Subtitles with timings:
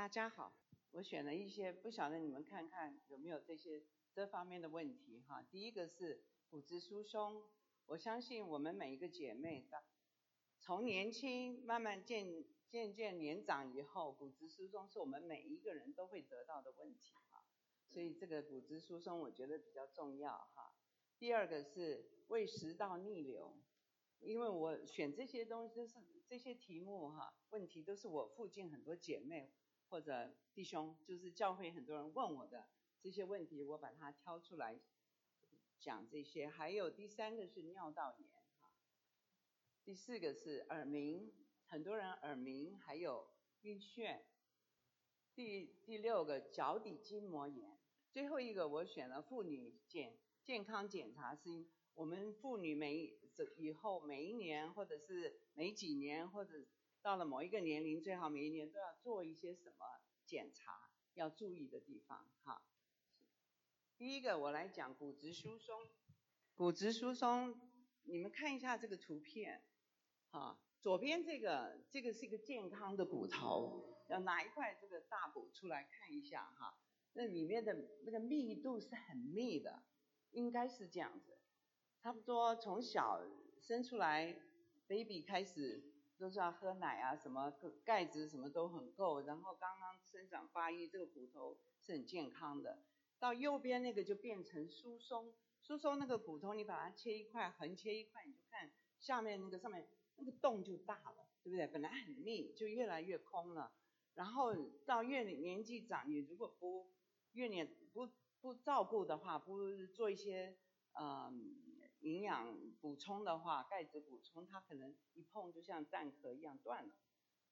[0.00, 0.50] 大家好，
[0.92, 3.82] 我选了一些，不晓得你们看看有没有这些
[4.14, 5.42] 这方面的问题哈。
[5.42, 7.42] 第一个是骨质疏松，
[7.84, 9.84] 我相信我们每一个姐妹的，
[10.58, 17.44] 从年轻慢慢渐渐渐年长以后，骨质疏松是我们每一个人都会得到的问题哈。
[17.86, 20.74] 所以这个骨质疏松我觉得比较重要哈。
[21.18, 23.54] 第二个是胃食道逆流，
[24.20, 29.52] 因为我选这些东西是这些题目哈，问题都是我附近很多姐妹。
[29.90, 32.68] 或者弟兄，就是教会很多人问我的
[33.02, 34.80] 这些问题，我把它挑出来
[35.80, 36.48] 讲这些。
[36.48, 38.70] 还有第三个是尿道炎，哈，
[39.84, 41.32] 第四个是耳鸣，
[41.66, 43.28] 很多人耳鸣，还有
[43.62, 44.20] 晕眩。
[45.34, 47.76] 第第六个脚底筋膜炎，
[48.12, 56.64] 最后一个我选了妇女健健康检查，是因我们妇女每这以后每一年或者是每几年或者。
[57.02, 59.86] 到了某一个年龄，最好每一年都要做一些什么
[60.26, 62.62] 检查，要注意的地方哈。
[63.96, 65.80] 第一个，我来讲骨质疏松。
[66.54, 67.58] 骨质疏松，
[68.04, 69.64] 你们看一下这个图片，
[70.30, 76.78] 哈，左边这个这个是一个健康的骨头，要拿一块这个大骨出来看一下哈，
[77.14, 79.82] 那里面的那个密度是很密的，
[80.32, 81.38] 应该是这样子，
[82.02, 83.22] 差不多从小
[83.58, 84.36] 生出来
[84.86, 85.89] ，baby 开始。
[86.20, 87.50] 都是要喝奶啊，什么
[87.82, 92.78] 钙质什么都很够，然后刚刚生长发育，这个骨头是很健康的。
[93.18, 101.66] 到右边那个就变成疏松，疏松那个骨头你把它切一块，横切一块，你就看下面那个上面那个洞就大了，对不对？
[101.66, 103.72] 本来很密，就越来越空了。
[104.14, 106.90] 然后到越年纪长，你如果不
[107.32, 108.06] 越年不
[108.42, 110.58] 不照顾的话，不做一些
[111.00, 111.69] 嗯。
[112.00, 116.90] 营养补充的话，钙质补充，它可能一碰就像蛋壳一样断了，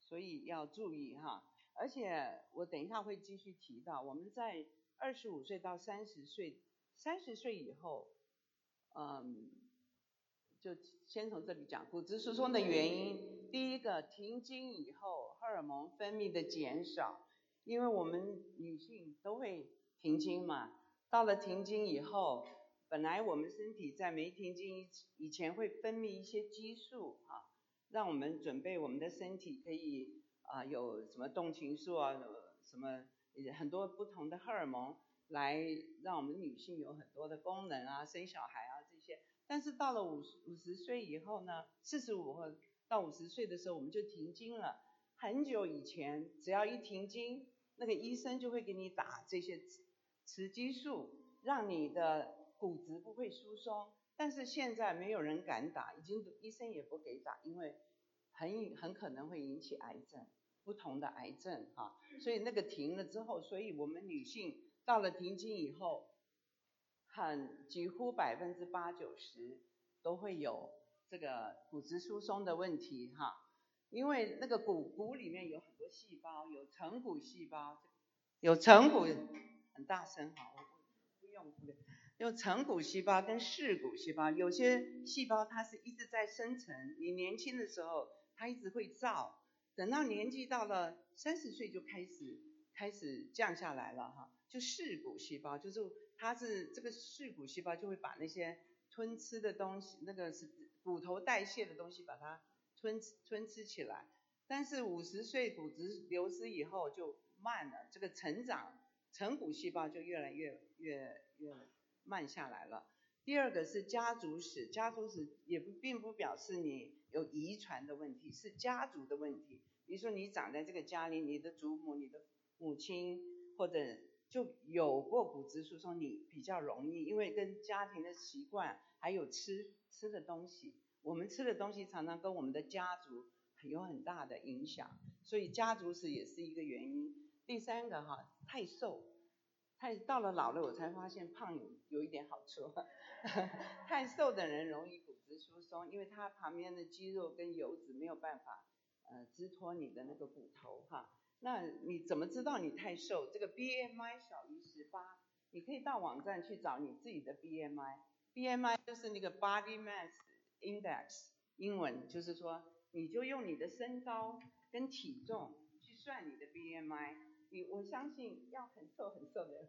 [0.00, 1.44] 所以要注意哈。
[1.74, 6.58] 而且我等一下会继续提到，我们在二十五岁到三十岁，
[6.96, 8.08] 三十岁以后，
[8.94, 9.50] 嗯，
[10.60, 10.74] 就
[11.06, 13.50] 先从这里讲骨质疏松的原因。
[13.50, 17.28] 第一个，停经以后荷尔蒙分泌的减少，
[17.64, 19.70] 因为我们女性都会
[20.00, 20.72] 停经嘛，
[21.10, 22.46] 到了停经以后。
[22.88, 24.88] 本来我们身体在没停经
[25.18, 27.44] 以前会分泌一些激素啊，
[27.90, 32.14] 让我们准备我们的身体可以啊有什么动情素啊，
[32.64, 33.04] 什么
[33.58, 34.96] 很多不同的荷尔蒙
[35.28, 35.62] 来
[36.02, 39.20] 让我们女性有很多的功能啊，生小孩啊这些。
[39.46, 42.56] 但是到了五十五十岁以后呢，四十五或
[42.88, 44.76] 到五十岁的时候我们就停经了。
[45.16, 47.46] 很久以前只要一停经，
[47.76, 49.60] 那个医生就会给你打这些
[50.24, 51.10] 雌激素，
[51.42, 57.76] 让你的骨质不会疏松，但是现在没有人敢打，已经医生也不给打，因为
[58.32, 60.26] 很很可能会引起癌症，
[60.64, 66.08] 不同的癌症哈，所以那个停了之后，所以我们女性到了停经以后，
[67.06, 69.60] 很几乎百分之八九十
[70.02, 70.68] 都会有
[71.08, 73.34] 这个骨质疏松的问题哈，
[73.90, 77.80] 因为那个骨骨里面有很多细胞，有成骨细胞，
[78.40, 79.06] 有成骨
[79.72, 81.76] 很大声哈，我不用不用。
[82.18, 89.40] 有成骨细胞跟噬骨细胞，有些细胞它是一直在生成，你年轻的时候它一直会造，
[89.76, 92.40] 等到年纪到了三十岁就开始
[92.74, 95.80] 开始降下来了哈，就噬骨细胞，就是
[96.16, 98.58] 它是这个噬骨细胞就会把那些
[98.90, 100.50] 吞吃的东西，那个是
[100.82, 102.42] 骨头代谢的东西把它
[102.80, 104.08] 吞吞吃起来，
[104.48, 108.76] 但是五十岁骨质流失以后就慢了，这个成长
[109.12, 111.68] 成骨细胞就越来越越越。
[112.08, 112.86] 慢下来了。
[113.24, 119.60] 第二个是家族史，家族史也不并不表示你有遗传的问题，是家族的问题。
[119.84, 122.18] 比如说你长在这个家里，你的祖母、你的
[122.56, 123.20] 母亲
[123.56, 123.98] 或者
[124.30, 133.26] 就有过骨质疏松，你比较容易，因为跟家庭的习惯还有吃吃的东西，我们吃的东西常常跟我们的家族
[133.62, 137.14] 有很大的影响，所以家族史也是一个原因。
[137.46, 139.02] 第三个哈，太瘦。
[139.78, 142.72] 太到了老了，我才发现胖有有一点好处。
[143.86, 148.64] 太瘦的人容易骨质疏松，因为他旁边的肌肉跟油脂没有办法
[149.04, 151.08] 呃支托你的那个骨头哈。
[151.40, 153.30] 那你怎么知道你太瘦？
[153.32, 155.00] 这个 BMI 小于十八，
[155.52, 157.98] 你可以到网站去找你自己的 BMI。
[158.34, 160.10] BMI 就是那个 Body Mass
[160.60, 164.40] Index，英文就是说，你就用你的身高
[164.72, 167.27] 跟体重去算你的 BMI。
[167.50, 169.68] 你我相信要很瘦很瘦的人，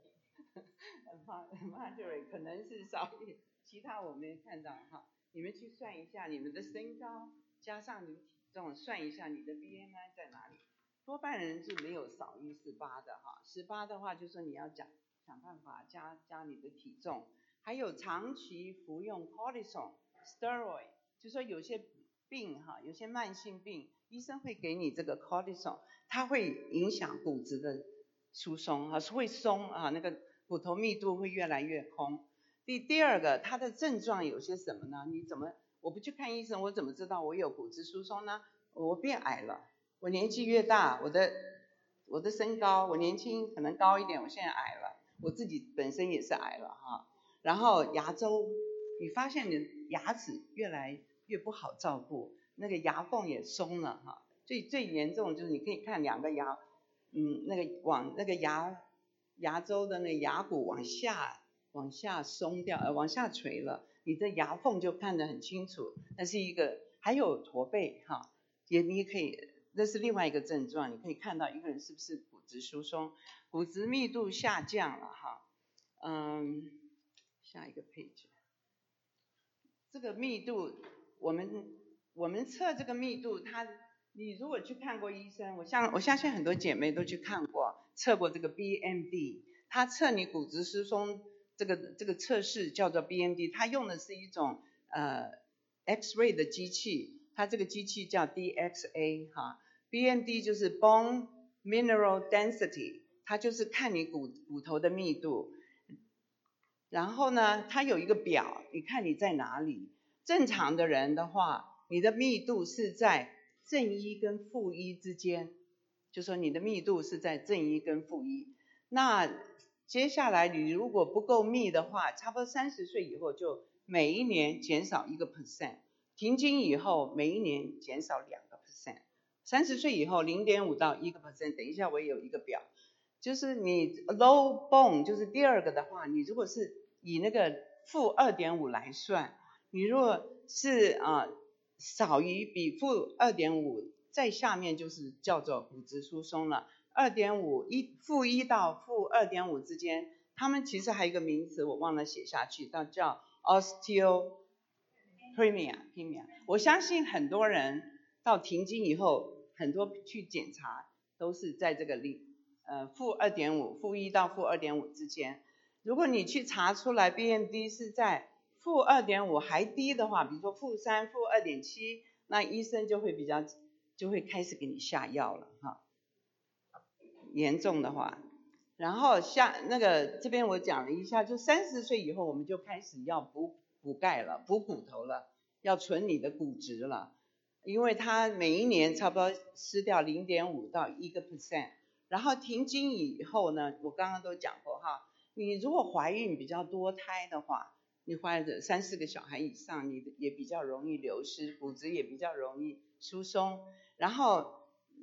[1.06, 5.08] 很胖很胖就可能是少一点，其他我没看到哈。
[5.32, 10.60] 你们去算一下你们的身高加上你的体重，算一下你的 BMI 在哪里。
[11.06, 14.88] 多半人是没有少于十八的哈，十八的话就说你要讲
[15.26, 17.28] 想办法加加你的体重，
[17.62, 19.94] 还有长期服用 cortisone
[20.26, 20.88] steroid，
[21.22, 21.84] 就说有些
[22.28, 27.86] 病哈，有些慢性病，医生会给你这个 cortisone，它会影响骨质的
[28.34, 30.18] 疏松啊，是会松啊，那个
[30.48, 32.28] 骨头密度会越来越空。
[32.66, 35.06] 第第二个，它的症状有些什么呢？
[35.12, 35.52] 你怎么
[35.82, 38.42] 我不去看医生，我怎么知道我有骨质疏松呢？
[38.74, 39.62] 我变矮了，
[40.00, 41.32] 我年纪越大，我的
[42.08, 47.08] 我的身高，我年轻可能高一点，我现在矮了，我自己本身也是矮了哈。
[47.42, 48.48] 然后牙周，
[49.02, 54.22] 你发现你的牙齿越来越不好照顾，那个牙缝也松了哈。
[54.46, 56.58] 最最严重就是你可以看两个牙，
[57.12, 58.78] 嗯，那个往那个牙
[59.38, 61.40] 牙周的那牙骨往下。
[61.74, 65.94] 往下松掉，呃，往下垂了，你的牙缝就看得很清楚。
[66.18, 68.32] 那是一个，还有驼背，哈，
[68.70, 69.38] 也你可以，
[69.74, 73.12] 那是另外一个症状，你可以看到一个人是不是骨质疏松，
[73.52, 75.46] 骨质密度下降了，哈，
[76.04, 76.72] 嗯，
[77.44, 78.26] 下一个配置
[79.92, 80.72] 这个密度，
[81.20, 81.79] 我们
[82.20, 83.66] 我们测这个密度，它，
[84.12, 91.22] 你如果去看过医生，我相我相信很多姐妹都去看过，测过这个 BMD，它测你骨质疏松。
[91.56, 95.30] 这个这个测试叫做 BMD，它用的是一种呃
[95.86, 99.58] X-ray 的机器，它这个机器叫 DXA 哈
[99.90, 101.28] ，BMD 就是 Bone
[101.64, 105.54] Mineral Density，它就是看你骨骨头的密度。
[106.90, 109.90] 然后呢，它有一个表，你看你在哪里？
[110.26, 113.30] 正常的人的话，你的密度是在
[113.66, 115.52] 正一跟负一之间，
[116.14, 118.56] 就说你的密度是在正一跟负一，
[118.88, 119.30] 那。
[119.90, 125.78] 接下来你如果不够密的话，差不多三十岁以后就每一年减少一个 percent，
[126.16, 129.00] 停经以后每一年减少两个 percent，
[129.44, 131.56] 三十岁以后零点五到一个 percent。
[131.56, 132.62] 等一下我也有一个表，
[133.20, 136.72] 就是你 low bone 就是第二个的话，你如果是
[137.02, 137.56] 以那个
[137.88, 139.40] 负二点五来算，
[139.72, 141.28] 你如果是啊
[141.80, 146.68] 少于比负二点五在下面就是叫做骨质疏松了。
[146.94, 154.36] 二点五一负一到负二点五之间，他们其实还有一个名词我忘了写下去，叫叫 osteopenia。
[156.46, 157.82] 我相信很多人
[158.24, 160.86] 到停经以后，很多去检查
[161.18, 162.20] 都是在这个零
[162.68, 165.42] 呃负二点五负一到负二点五之间。
[165.84, 168.28] 如果你去查出来 BMD 是在
[168.70, 173.44] 负二点五还低的话，比如说负三负二点七，那医生就会比较
[173.98, 175.82] 就会开始给你下药了哈。
[177.34, 178.20] 严重的话，
[178.78, 185.28] 然后下那个这边我讲了一下，就三十岁以后我们就开始要补补钙了，补骨头了，
[185.62, 187.12] 要存你的骨质了，
[187.64, 191.72] 因为它每一年差不多失掉零点五到一个 percent，
[192.08, 195.02] 然后停经以后呢，我刚刚都讲过哈，
[195.34, 197.74] 你如果怀孕比较多胎的话，
[198.10, 203.60] 你怀着三四个小孩以上，你也比较容易流失，骨质也比较容易疏松，
[203.98, 204.58] 然后。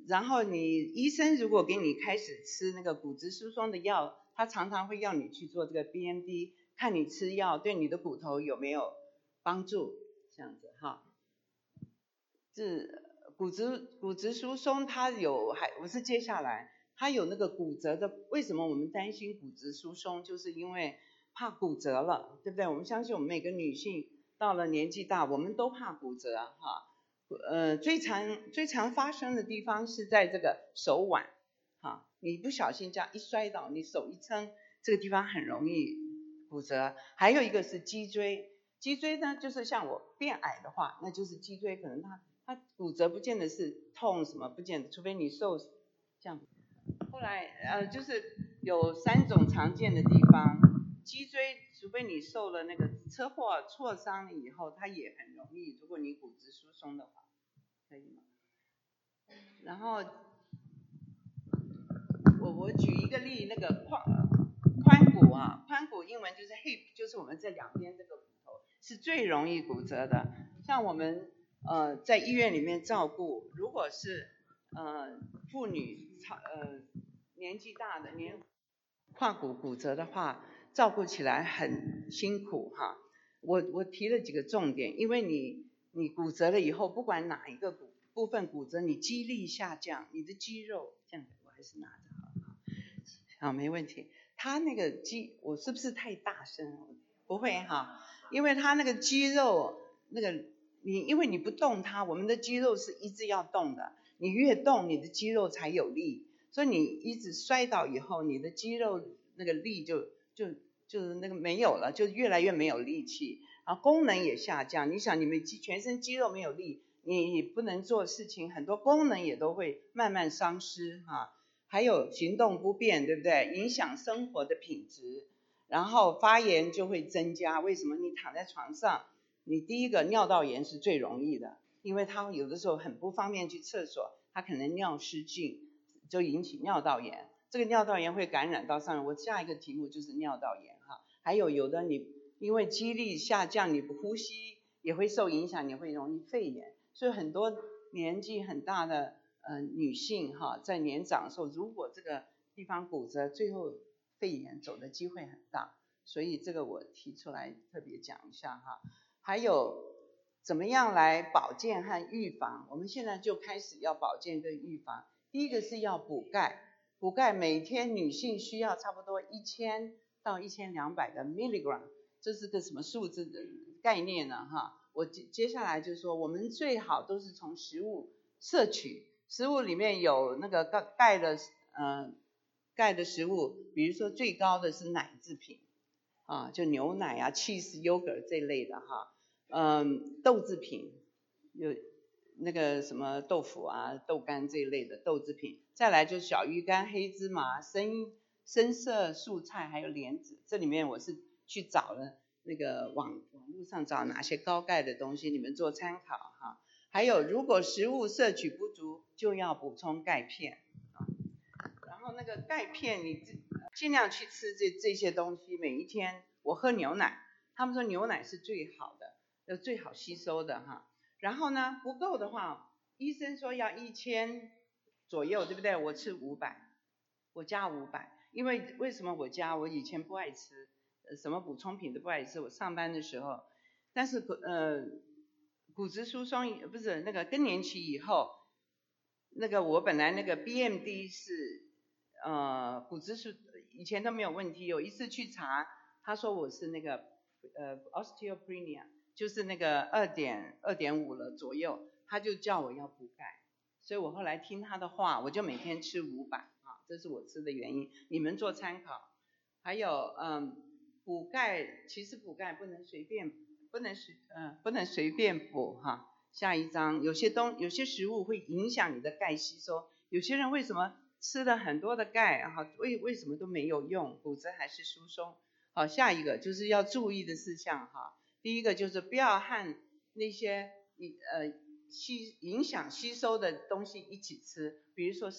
[0.07, 8.93] 然后你医生如果给你开始吃那个骨质疏松的药，他常常会要你去做这个 BMD，看你吃药对你的骨头有没有
[9.43, 9.95] 帮助，
[10.33, 11.03] 这样子哈。
[12.53, 12.63] 这
[13.35, 20.23] 骨质骨质疏松它有还不是接下来它有那个骨折的，为什么我们担心骨质疏松？
[20.23, 20.95] 就是因为
[21.37, 22.67] 怕骨折了，对不对？
[22.67, 24.07] 我们相信我们每个女性
[24.39, 26.83] 到了年纪大，我们都怕骨折哈。
[27.47, 31.27] 呃，最常最常发生的地方是在这个手腕，
[31.79, 34.49] 哈，你不小心这样一摔倒，你手一撑，
[34.81, 35.95] 这个地方很容易
[36.49, 36.95] 骨折。
[37.15, 46.39] 还有一个是脊椎，脊椎呢，就是像我变矮的话，那就是脊椎可能它它骨折不见得是痛什么，不见得，除非你受这样。
[47.11, 48.23] 后来呃，就是
[48.61, 50.57] 有三种常见的地方，
[51.07, 51.57] 脊椎。
[51.79, 55.77] 除非你受了那个车祸挫伤以后，它也很容易。
[55.79, 57.23] 如果你骨质疏松的话，
[57.87, 58.23] 可以吗？
[59.63, 60.03] 然后
[62.41, 64.03] 我我举一个例，那个髋
[64.83, 70.33] 髋骨啊，髋骨英文就是 hip，就是我们这两边这个骨头是最容易骨折的。
[70.65, 71.31] 像我们
[71.67, 74.27] 呃在医院里面照顾，如果是
[74.75, 75.19] 呃
[75.51, 76.81] 妇女呃
[77.35, 78.39] 年纪大的年
[79.13, 80.43] 胯骨骨折的话。
[80.77, 82.99] 照顾起来很辛苦哈，
[83.41, 94.05] 我我提了几个重点，因为你你骨折了以后，不管哪一个骨部分骨折，你肌力下降，你的肌肉这样，我还是拿着好了，好没问题。
[94.35, 96.77] 他那个肌，我是不是太大声？
[97.25, 100.31] 不会哈，因为他那个肌肉那个
[100.83, 106.27] 你因为你不动它，我们的肌肉是一直要动的，你越动，你的肌肉才有力。
[106.51, 109.03] 所以你一直摔倒以后，你的肌肉
[109.33, 110.53] 那个力就就
[110.87, 114.89] 就是那个没有了，就越来越没有力气，然后功能也下降。
[114.89, 121.33] 你想，你们肌全身肌肉没有力，你不能做事情，很多功能也都会慢慢丧失哈。
[121.67, 123.51] 还有行动不便，对不对？
[123.53, 125.27] 影响生活的品质，
[125.67, 127.59] 然后发炎就会增加。
[127.59, 127.97] 为什么？
[127.97, 129.03] 你躺在床上，
[129.43, 135.69] 你第一个尿道炎是最容易的，因为他有的时候很不方便去厕所，他可能尿失禁，
[136.09, 137.27] 就引起尿道炎。
[137.49, 139.05] 这个尿道炎会感染到上面。
[139.05, 140.76] 我下一个题目就是尿道炎。
[141.27, 142.07] 还有有的你
[142.39, 146.73] 因为肌力下降，你不呼吸也会受影响，你会容易肺炎。
[146.93, 147.53] 所以很多
[147.91, 152.23] 年纪很大的呃女性哈，在年长的时候，如果这个
[152.55, 153.73] 地方骨折，最后
[154.19, 155.73] 肺炎走的机会很大。
[156.05, 158.79] 所以这个我提出来特别讲一下哈。
[159.19, 159.83] 还有
[160.41, 162.65] 怎么样来保健和预防？
[162.71, 165.03] 我们现在就开始要保健跟预防。
[165.29, 166.61] 第一个是要补钙，
[166.99, 169.93] 补钙每天女性需要差不多一千
[170.27, 171.83] 到一千两百个 milligram，
[172.19, 173.39] 这是个什么数字的
[173.81, 174.35] 概念呢？
[174.51, 174.73] 哈。
[174.91, 181.37] 我接接下来就是说，我们最好都是从食物摄取，食物里面有那个钙钙的，
[181.79, 182.17] 嗯，
[182.75, 185.61] 钙的食物，比如说最高的是奶制品，
[186.25, 189.13] 啊，就牛奶啊、cheese、yogurt 这类的哈，
[189.49, 190.91] 嗯，豆制品，
[191.53, 191.73] 有
[192.39, 198.11] 那个什么豆腐啊、豆干这一类的豆制品，再来就是小鱼干、黑芝麻、生
[198.47, 202.17] 深色蔬菜，还有莲子，这里面我是去找了。
[202.43, 206.61] 那个网网络上找哪些高钙的东西，你们做参考哈。
[206.89, 210.59] 还有，如果食物摄取不足，就要补充钙片
[210.93, 211.03] 啊。
[211.85, 213.21] 然后那个钙片，你
[213.75, 215.57] 尽量去吃这这些东西。
[215.57, 217.21] 每一天我喝牛奶，
[217.53, 219.13] 他们说牛奶是最好的，
[219.47, 220.89] 呃最好吸收的哈。
[221.19, 224.53] 然后呢，不够的话，医生说要一千
[225.09, 225.75] 左右，对不对？
[225.75, 226.71] 我吃五百，
[227.33, 229.55] 我加五百，因为为什么我加？
[229.55, 230.69] 我以前不爱吃。
[231.17, 233.41] 什么补充品都不爱吃，我上班的时候，
[233.93, 234.85] 但是呃
[235.73, 238.29] 骨质疏松不是那个更年期以后，
[239.31, 241.33] 那个我本来那个 BMD 是
[242.23, 243.29] 呃骨质疏
[243.71, 245.65] 以前都没有问题，有一次去查，
[246.03, 246.97] 他说我是那个
[247.55, 248.83] 呃 osteopenia，
[249.15, 253.25] 就是那个二点二点五了左右，他就叫我要补钙，
[253.81, 256.49] 所以我后来听他的话，我就每天吃五百，
[256.87, 259.09] 这是我吃的原因，你们做参考，
[259.61, 259.89] 还有
[260.19, 260.63] 嗯。
[261.07, 263.31] 补钙其实补钙不能随便，
[263.71, 266.05] 不能随嗯不能随便补哈。
[266.33, 275.33] 下一章有些东有些食物会影响你的钙吸收，有些人为什么吃了很多的钙哈为为什么都没有用，骨质还是疏松。
[275.73, 278.13] 好，下一个就是要注意的事项哈。
[278.41, 279.75] 第一个就是不要和
[280.11, 281.53] 那些你呃
[281.89, 285.31] 吸影响吸收的东西一起吃，比如说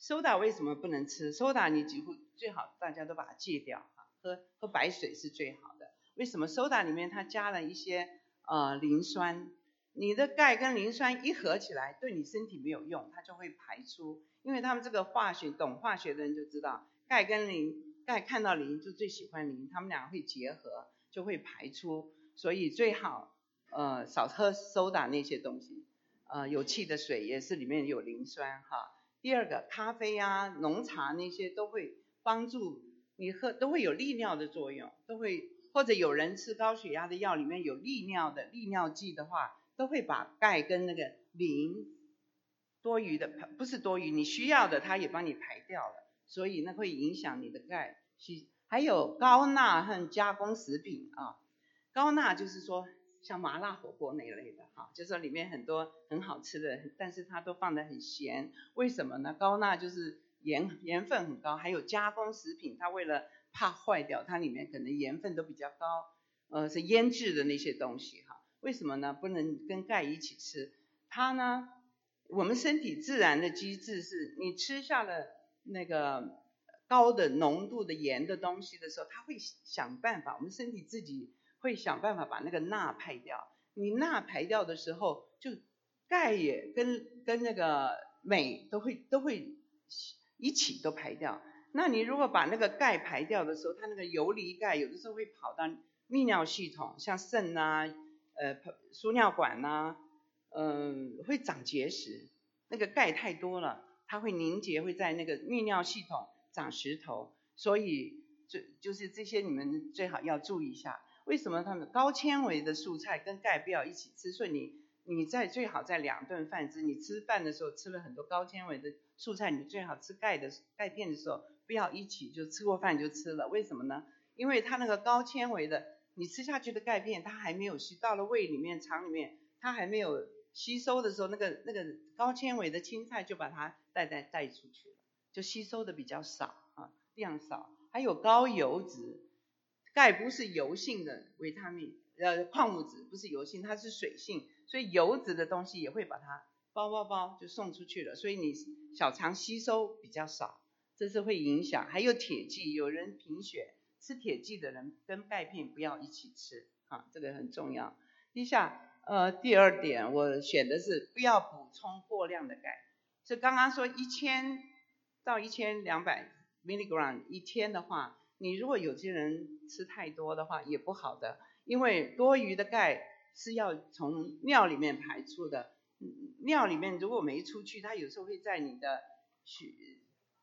[0.00, 4.08] soda 为什么不能吃？soda 你几乎最好大家都把它戒掉哈。
[4.22, 5.90] 喝喝白水是最好的。
[6.14, 8.08] 为什么？soda 里面它加了一些
[8.46, 9.50] 呃磷酸，
[9.92, 14.22] 你的钙跟磷酸一合起来，对你身体没有用，它就会排出。
[14.42, 17.74] 因为他们这个化学懂化学的人就知道，钙跟磷，
[18.06, 22.12] 钙看到磷就最喜欢磷，他们俩会结合，就会排出。
[22.34, 23.36] 所以最好
[23.70, 25.84] 呃少喝 soda 那些东西，
[26.28, 28.94] 呃有气的水也是里面有磷酸哈。
[29.28, 32.80] 第二个，咖啡啊、浓茶那些都会帮助。
[33.16, 41.74] 你喝都会有利尿的作用，都会或者有人吃高血压的药里面有利尿的利尿剂的话，都会把钙跟那个磷
[42.82, 48.48] 多余的不是多余，你需要的它也帮你排掉了，所以那会影响你的钙吸。
[48.66, 51.36] 还有高钠和加工食品啊，
[51.92, 52.88] 高钠就是说
[53.28, 59.34] 像麻辣火锅那一类的哈，就说里面很多很好吃的，但是它都放的很咸，为什么呢？
[59.34, 60.20] 高钠就是。
[60.42, 66.06] 盐盐分很高，还有加工食品，它为了怕坏掉，它里面可能盐分都比较高，
[66.48, 68.40] 呃，是腌制的那些东西哈。
[68.60, 69.12] 为什么呢？
[69.12, 70.72] 不能跟钙一起吃？
[71.10, 71.68] 它呢，
[72.28, 75.26] 我们身体自然的机制是，你吃下了
[75.64, 76.38] 那个
[76.86, 83.48] 高的浓度的盐的东西的时候，它会想办法，我们身体自己会想办法把那个钠排掉。
[83.74, 85.50] 你钠排掉的时候，就
[86.08, 89.54] 钙也跟跟那个镁都会都会。
[90.40, 91.42] 一起都排掉。
[91.72, 95.64] 那你如果把那个钙排掉的时候，它那个游离钙有的时候会跑到
[96.08, 97.92] 泌尿系统，像肾呐，
[98.34, 98.56] 呃，
[98.92, 99.96] 输尿管呐，
[100.54, 102.28] 嗯，会长结石。
[102.68, 107.34] 那个钙太多了，它会凝结，会在那个泌尿系统长石头。
[107.56, 111.00] 所以，就就是这些你们最好要注意一下。
[111.28, 114.32] 为什么他们高纤维的蔬菜跟钙不要一起吃？
[114.32, 114.72] 所以你
[115.04, 124.04] 你在最好在两顿饭之，你吃饭的时候吃了很多高纤维的素菜，你最好吃钙的钙片的时候，不要一起就吃过饭就吃了，为什么呢？
[124.36, 131.84] 因为它那个高纤维的，你吃下去的钙片，它还没有吸到了胃里面、肠里面，它还没有吸收的时候，那个那个
[132.16, 134.94] 高纤维的青菜就把它带带带出去了，
[135.32, 137.68] 就吸收的比较少啊，量少。
[137.90, 139.20] 还有高油脂，
[139.98, 144.46] 钙不是油性的维他命，呃，矿物质不是油性，它是水性。
[144.64, 148.54] 所以油脂的东西也会把它包包包就送出去了，所以你
[148.94, 150.60] 小肠吸收比较少，
[150.96, 151.84] 这是会影响。
[151.90, 157.96] 还有铁剂，有人贫血，吃铁剂的人跟钙片不要一起吃，啊，这个很重要。
[158.32, 162.78] 第下，呃，第二点我选的是不要补充过量的钙，
[163.24, 164.62] 是刚刚说一千
[165.24, 166.30] 到一千两百
[166.64, 173.02] milligram 一天的话，你如果有些人吃太多的话也不好的，因为多余的钙。
[173.34, 175.70] 是要从尿里面排出的，
[176.40, 179.00] 尿里面如果没出去，它有时候会在你的
[179.44, 179.66] 血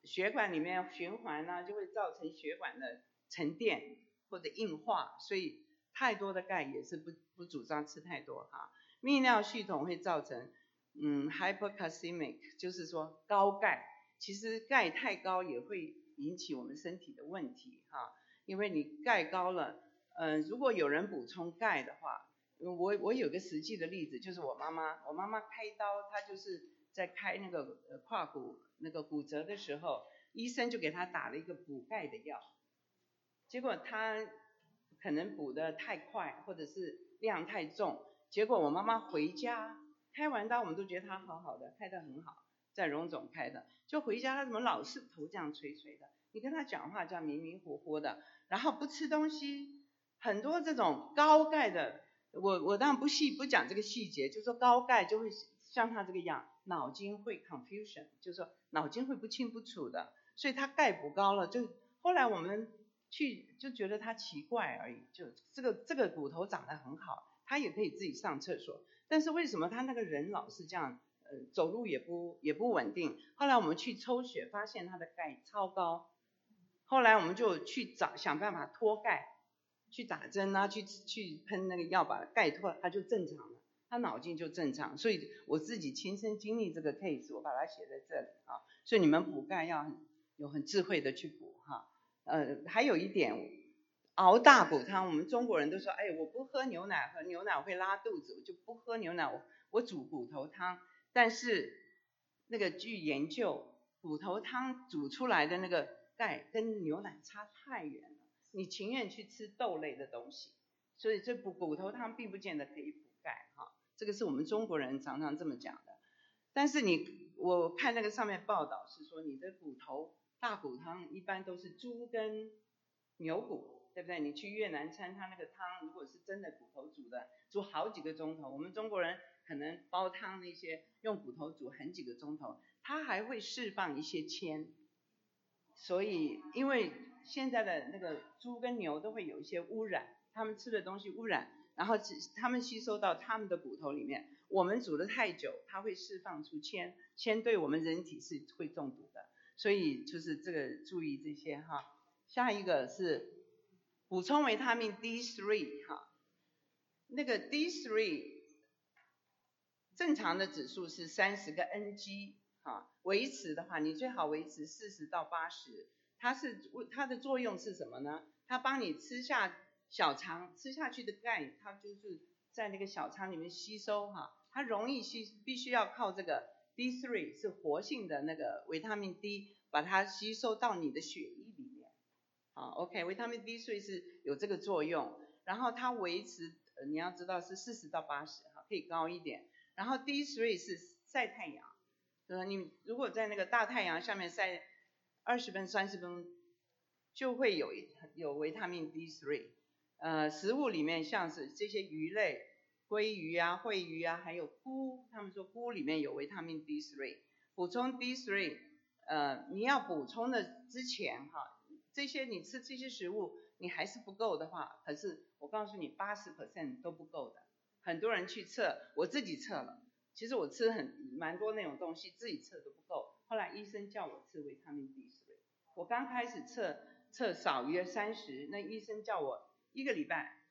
[0.05, 3.97] 血管里面循环呢，就会造成血管的沉淀
[4.29, 8.71] 或者硬化，所以太多的钙也是不不主张吃太多哈。
[9.01, 10.49] 泌尿系统会造成
[10.93, 13.85] 嗯 hypercalcemic，就是说高钙，
[14.19, 18.11] 其实钙太高也会引起我们身体的问题哈，
[18.45, 19.81] 因为你钙高了，
[20.17, 22.25] 嗯，如果有人补充钙的话。
[22.57, 32.39] 我我有个实际的例子，就是我妈妈，我妈妈开刀，她就是在开那个胯骨那个骨折的时候，医生就给她打了一个补钙的药，
[33.49, 34.15] 结果她
[35.01, 39.77] 可能补的太快，或者是量太重，结果我妈妈回家
[40.13, 42.37] 开完刀，我们都觉得她好好的，开得很好，
[42.75, 49.81] 在荣总开的，就回家他怎么老是头这样垂垂的，你跟他讲话这样迷迷糊糊的，然后不吃东西，
[50.19, 52.01] 很多这种高钙的。
[52.33, 55.29] 我我当然不细不讲这个细节，就说高钙就会
[55.61, 61.65] 像他这个样，脑筋会 confusion，就是说脑筋会不清不楚的，所以他钙补高了，就
[62.01, 62.69] 后来我们
[63.09, 76.09] 去就觉得他奇怪而已，就这个这个骨头长得很好，他也可以自己上厕所，但是为什么他那个人老是这样，呃走路也不也不稳定，后来我们去抽血发现他的钙超高，
[76.85, 79.31] 后来我们就去找想办法脱钙。
[79.91, 84.97] 去打针啊，去去喷那个药把钙脱，他就正常了，他脑筋就正常。
[84.97, 88.59] 所以我自己亲身经历这个 case，我把它写在这里啊。
[88.83, 89.89] 所以你们补钙要
[90.35, 91.87] 有很智慧的去补哈。
[92.25, 93.33] 呃，还有一点，
[94.15, 100.77] 熬大补汤，我们中国人都说，哎，我不喝牛奶，喝牛奶会拉肚子，我就不喝牛奶，我我煮骨头汤。
[101.15, 101.71] 但是
[102.47, 108.19] 那个据研究，骨头汤煮出来的那个钙跟牛奶差太远了。
[108.51, 110.51] 你情愿去吃豆类的东西，
[110.97, 115.81] 所以这补骨头汤并不见得可以补钙哈，这个是我们中国人常常这么讲的。
[116.51, 122.51] 但是你我看那个上面报道是说，你的骨头大骨汤一般都是猪跟
[123.19, 124.19] 牛骨，对不对？
[124.19, 128.49] 你去越南餐，他那个汤如果是真的骨头煮的，煮好几个钟头。
[128.49, 134.67] 我们中国人可能煲汤那些用骨头煮很几个钟头，它还会释放一些铅，
[135.73, 136.91] 所以因为。
[137.27, 141.95] 现在的那个猪跟牛都会有一些污染，他们吃的东西污染，然后
[142.35, 144.29] 他们吸收到他们的骨头里面。
[144.47, 149.25] 我们煮的太久，它会释放出铅，铅对我们人体是会中毒的。
[149.57, 151.83] 所以就是这个注意这些哈。
[152.27, 153.27] 下一个是
[154.07, 156.07] 补充维他命 D3 哈，
[157.07, 158.34] 那个 D3
[159.95, 165.87] 正常的指数是三十个 Ng 哈，维持的话你最好维持四十到八十。
[166.17, 168.23] 它是它的作用是什么呢？
[168.47, 169.55] 它帮你吃下
[169.89, 172.19] 小肠吃下去的钙，它就是
[172.51, 181.89] 在那个小肠里面吸收哈，它容易吸，必须要靠这个 D3 是活性的那个维他命 D 把它吸收到你的血液里面。
[182.53, 186.55] 好，OK，维他命 D3 是有这个作用，然后它维持，
[186.87, 189.45] 你要知道是四十到八十哈，可以高一点。
[189.75, 191.65] 然后 D3 是晒太阳，
[192.27, 194.61] 呃，你如果在那个大太阳下面晒。
[195.27, 196.23] 二十分三十分
[197.15, 197.73] 就会有
[198.13, 199.47] 有维他命 D3，
[199.97, 202.39] 呃，食物里面像是这些鱼类，
[202.87, 207.17] 鲑鱼啊、鳜鱼啊，还有菇，他们说菇里面有维他命 D3，
[207.55, 208.55] 补充 D3，
[209.07, 211.41] 呃，你要补充的之前哈，
[211.91, 217.41] 这些你吃这些食物你还是不够的话，可是我告诉你八十 percent 都不够的，
[217.85, 219.79] 很多人去测，我自己测了，
[220.15, 223.05] 其实我吃很蛮多那种东西，自己测都不够。
[223.27, 225.21] 后来医生叫我吃维他命 D3，
[225.75, 226.77] 我刚开始测
[227.11, 229.39] 测少于三十，那医生叫我
[229.71, 230.41] 一个礼拜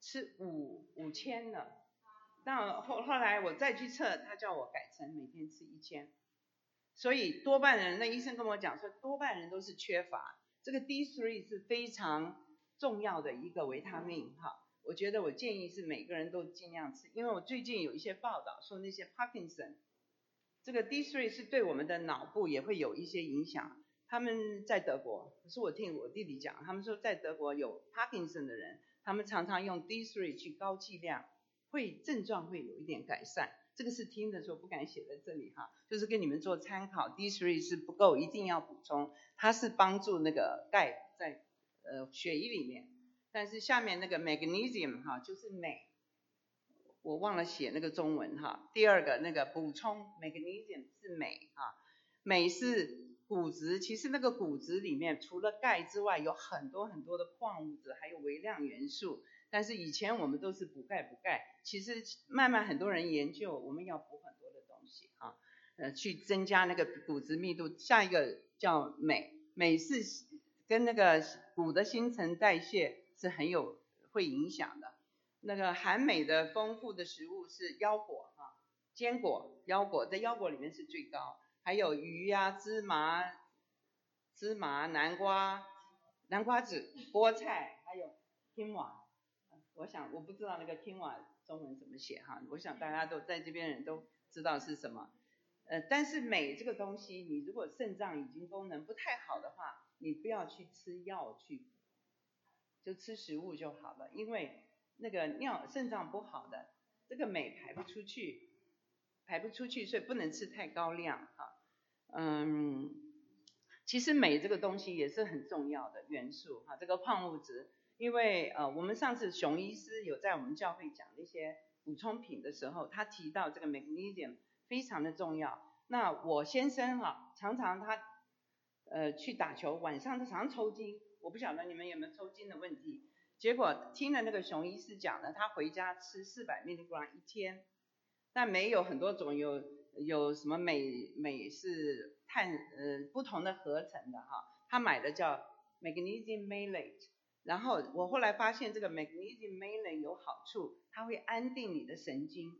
[0.00, 1.66] 吃五五千呢，
[2.44, 6.12] 但后后来我再去测，他叫我改成每天吃一千。
[6.94, 12.44] 所以多半人，那医生跟我讲说，多半人都是缺乏这个 D3 是非常
[12.78, 14.57] 重要的一个维他命哈。
[14.88, 19.74] 我觉得我建议是每个人都尽量吃，因为我最近有一些报道说那些 Parkinson，
[20.64, 23.84] 这个 D3 是对我们的脑部也会有一些影响。
[24.08, 31.22] 他们在德国，可是我听我弟弟讲，他们说在德国有 Parkinson 的人，他们常常用 D3 去高剂量，
[31.70, 33.50] 会症状会有一点改善。
[33.76, 37.10] 这个是听的时候不敢写在这里哈，就是跟你们做参考。
[37.10, 41.44] D3 是不够，一定要补充，它是帮助那个钙在
[41.82, 42.88] 呃血液里面。
[43.38, 45.78] 但是下面那个 magnesium 哈，就是镁，
[47.02, 48.68] 我忘了写那个中文哈。
[48.74, 51.62] 第二个那个补充 magnesium 是镁哈，
[52.24, 52.98] 镁是
[53.28, 59.22] 骨质，其实那个骨质里面除了钙之外，有很多很多的矿物质，还有微量元素。
[59.50, 65.36] 但是以前我们都是补钙补钙，其实慢慢很多人研究，我们要补很多的东西啊，
[65.76, 67.68] 呃，去增加那个骨质密度。
[67.78, 69.94] 下一个叫镁，镁是
[70.66, 71.22] 跟那个
[71.54, 73.04] 骨的新陈代谢。
[73.18, 73.80] 是很有
[74.12, 74.94] 会影响的。
[75.40, 78.56] 那个含镁的丰富的食物是腰果哈，
[78.94, 83.24] 坚果、腰果在腰果里面是最高，还有鱼呀、芝麻、
[84.34, 85.64] 芝麻、南瓜、
[86.28, 88.16] 南瓜子、菠菜，还有
[88.54, 89.04] 青瓦。
[89.74, 95.10] 我想我不知道那个青瓦中文怎么写哈，我想大家都在这边人都知道是什么。
[95.66, 101.68] 呃，但是镁这个东西，你如果肾脏已经功能不太好的话，你不要去吃药去。
[102.84, 104.62] 就吃食物就好了，因为
[104.96, 106.66] 那个尿肾脏不好的，
[107.08, 108.50] 这个镁排不出去，
[109.26, 111.52] 排不出去，所以不能吃太高量哈。
[112.14, 112.90] 嗯，
[113.84, 124.36] 其实镁这个东西也是很重要的元素哈，这个矿物质，因为呃我们上次熊医师有在我们教会讲那些补充品的时候，他提到这个 magnesium
[124.66, 125.62] 非常的重要。
[125.88, 128.02] 那我先生哈，常常他
[128.90, 130.98] 呃去打球，晚上他常抽筋。
[131.20, 133.02] 我不晓得你们有没有抽筋的问题，
[133.38, 137.64] 结果听了那个熊医师讲呢，他回家吃四百 milligram 一天，
[138.32, 139.62] 但没有很多种，有
[140.06, 145.44] 有什么镁镁是碳呃不同的合成的哈，他买的叫
[145.82, 147.08] magnesium malate，
[147.42, 152.52] 然后我后来发现这个 magnesium malate 有好处，它会安定你的神经，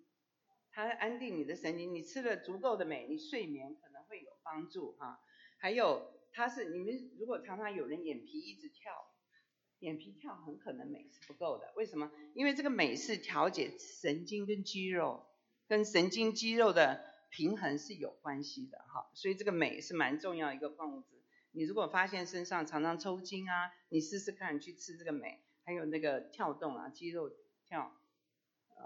[0.72, 5.20] 它安定你的神经，你吃了足够的镁，你睡眠可能会有帮助哈，
[5.58, 6.17] 还有。
[6.32, 8.92] 它是你们如果常常有人眼皮一直跳，
[9.80, 11.72] 眼皮跳很可能镁是不够的。
[11.76, 12.10] 为什么？
[12.34, 15.26] 因为这个镁是调节神经跟肌肉，
[15.66, 19.10] 跟神经肌肉的平衡是有关系的哈。
[19.14, 21.22] 所以这个镁是蛮重要一个矿物质。
[21.52, 27.30] 你如果发现身上常常抽筋啊，你试试看去吃这个镁，还有那个跳动啊，肌肉
[27.66, 27.92] 跳，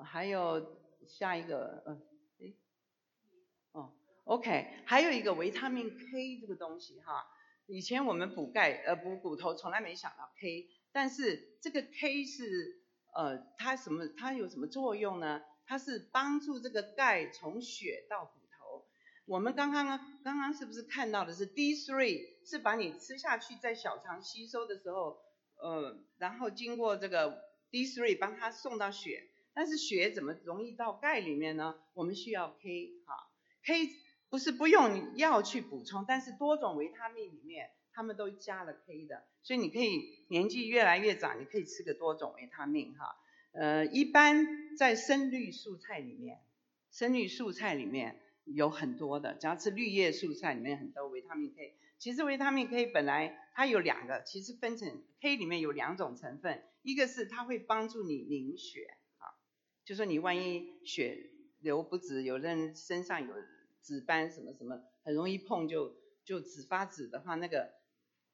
[0.05, 2.12] 还有下一个呃。
[4.25, 7.27] OK，还有一个维他命 K 这个东西哈，
[7.67, 12.83] 以前我们补钙呃补骨头从来没想到 K，但是这个 K 是
[13.15, 15.43] 呃它什么它有什么作用呢？
[15.67, 18.87] 它是帮助这个钙从血到骨头。
[19.27, 19.87] 我们刚刚
[20.23, 25.19] 刚刚是不是看到的是 D3 是把你吃下去在小肠吸收的时候，
[25.57, 31.75] 呃然后经过这个 D3 帮它送到血，但是血怎么容易到钙里面呢？
[31.95, 33.17] 我们需要 K 哈
[33.65, 34.02] K。
[34.33, 43.15] 不是不用药去补充，但是多种维他命里面，他们都加了 K 的，所以你可以年纪越来越长，你可以吃个多种维他命哈。
[43.53, 46.41] 呃，一般在深绿蔬菜里面，
[46.91, 51.75] 深绿蔬菜里面有很多的，只要吃绿叶蔬菜里面很多维他命 K。
[51.99, 59.37] 其实维他命 K 本来它有两个，其实分成 K 里面有两种成分，一个是它会帮助你凝血啊，
[59.85, 61.19] 就说你万一血
[61.61, 63.35] 流不止，有人身上有。
[63.83, 67.73] 紫斑什么什么很容易碰就就紫发紫的话，那个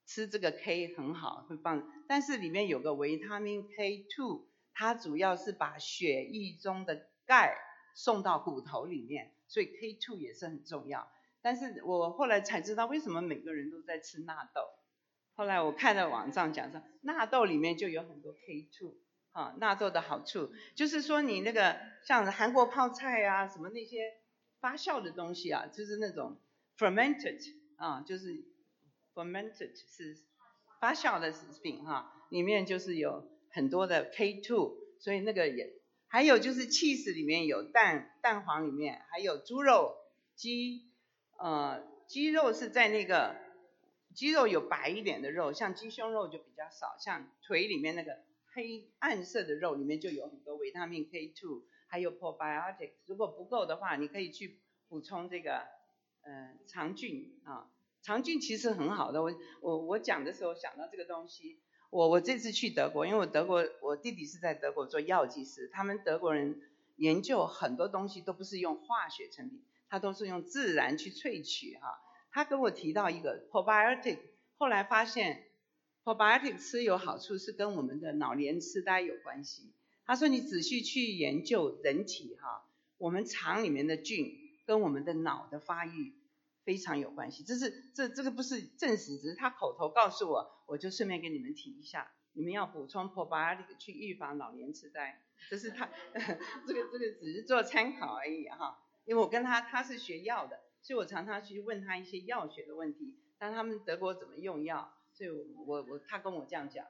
[0.06, 7.56] 吃这个 K 很好会帮，但是里面有个维他命 K2，它主要是把血液中的钙
[7.94, 11.10] 送到骨头里面，所以 K2 也是很重要。
[11.40, 14.60] 但是我后来才知道为什么每个人都在吃纳豆，
[15.34, 18.94] 后来我看到网上讲说纳豆里面就有很多 K2，
[19.32, 23.96] 啊，纳豆的好处就是说你那个像韩国泡菜啊什么那些。
[24.60, 26.38] 发酵的东西啊，就是那种
[26.76, 27.40] fermented
[27.76, 28.44] 啊，就是
[29.14, 30.16] fermented 是
[30.80, 35.74] 发酵的食品哈，里面就是有很多的 K2，所以那个也
[36.06, 39.96] 还有就是 cheese 里面有蛋蛋黄里面还有猪肉
[40.34, 40.90] 鸡
[41.38, 43.36] 呃鸡肉是在那个
[44.14, 48.18] 鸡肉有白一点的肉，像鸡胸肉就比较少，像腿里面那个
[48.52, 52.92] 黑暗色的肉里面就有很多维他命 K2，还有 probiotics。
[53.06, 55.66] 如果不够的话，你可以去补充这个
[56.22, 57.68] 呃肠菌啊，
[58.02, 59.22] 肠菌其实很好的。
[59.22, 61.58] 我我我讲的时候想到这个东西，
[61.90, 66.60] 我我这次去德国，因为我德国我弟弟是在德国做药剂师，他们德国人
[66.96, 72.00] 研究很多东西都不是用化学成品，他都是用自然去萃取哈。
[72.30, 74.18] 他跟我提到一个 probiotic，
[74.58, 75.46] 后来发现
[76.04, 79.72] probiotic 吃有好处，是跟我们的老年痴呆有关系。
[80.08, 82.64] 他说你仔细去研究人体哈，
[82.96, 86.14] 我们肠里面的菌跟我们的脑的发育
[86.64, 87.44] 非常有关系。
[87.44, 95.22] 这是这这个不是证实，只是他口头告诉我，我就顺便跟你们提一下，你们要补充 probiotic 去预防老年痴呆。
[95.50, 95.90] 这是他
[96.66, 100.58] 这个这个只是做参考而已哈，因为我跟他他是学药的。
[100.80, 106.86] 所以我常常去问他一些药学的问题，但他们德国怎么用药，所以我我他跟我这样讲。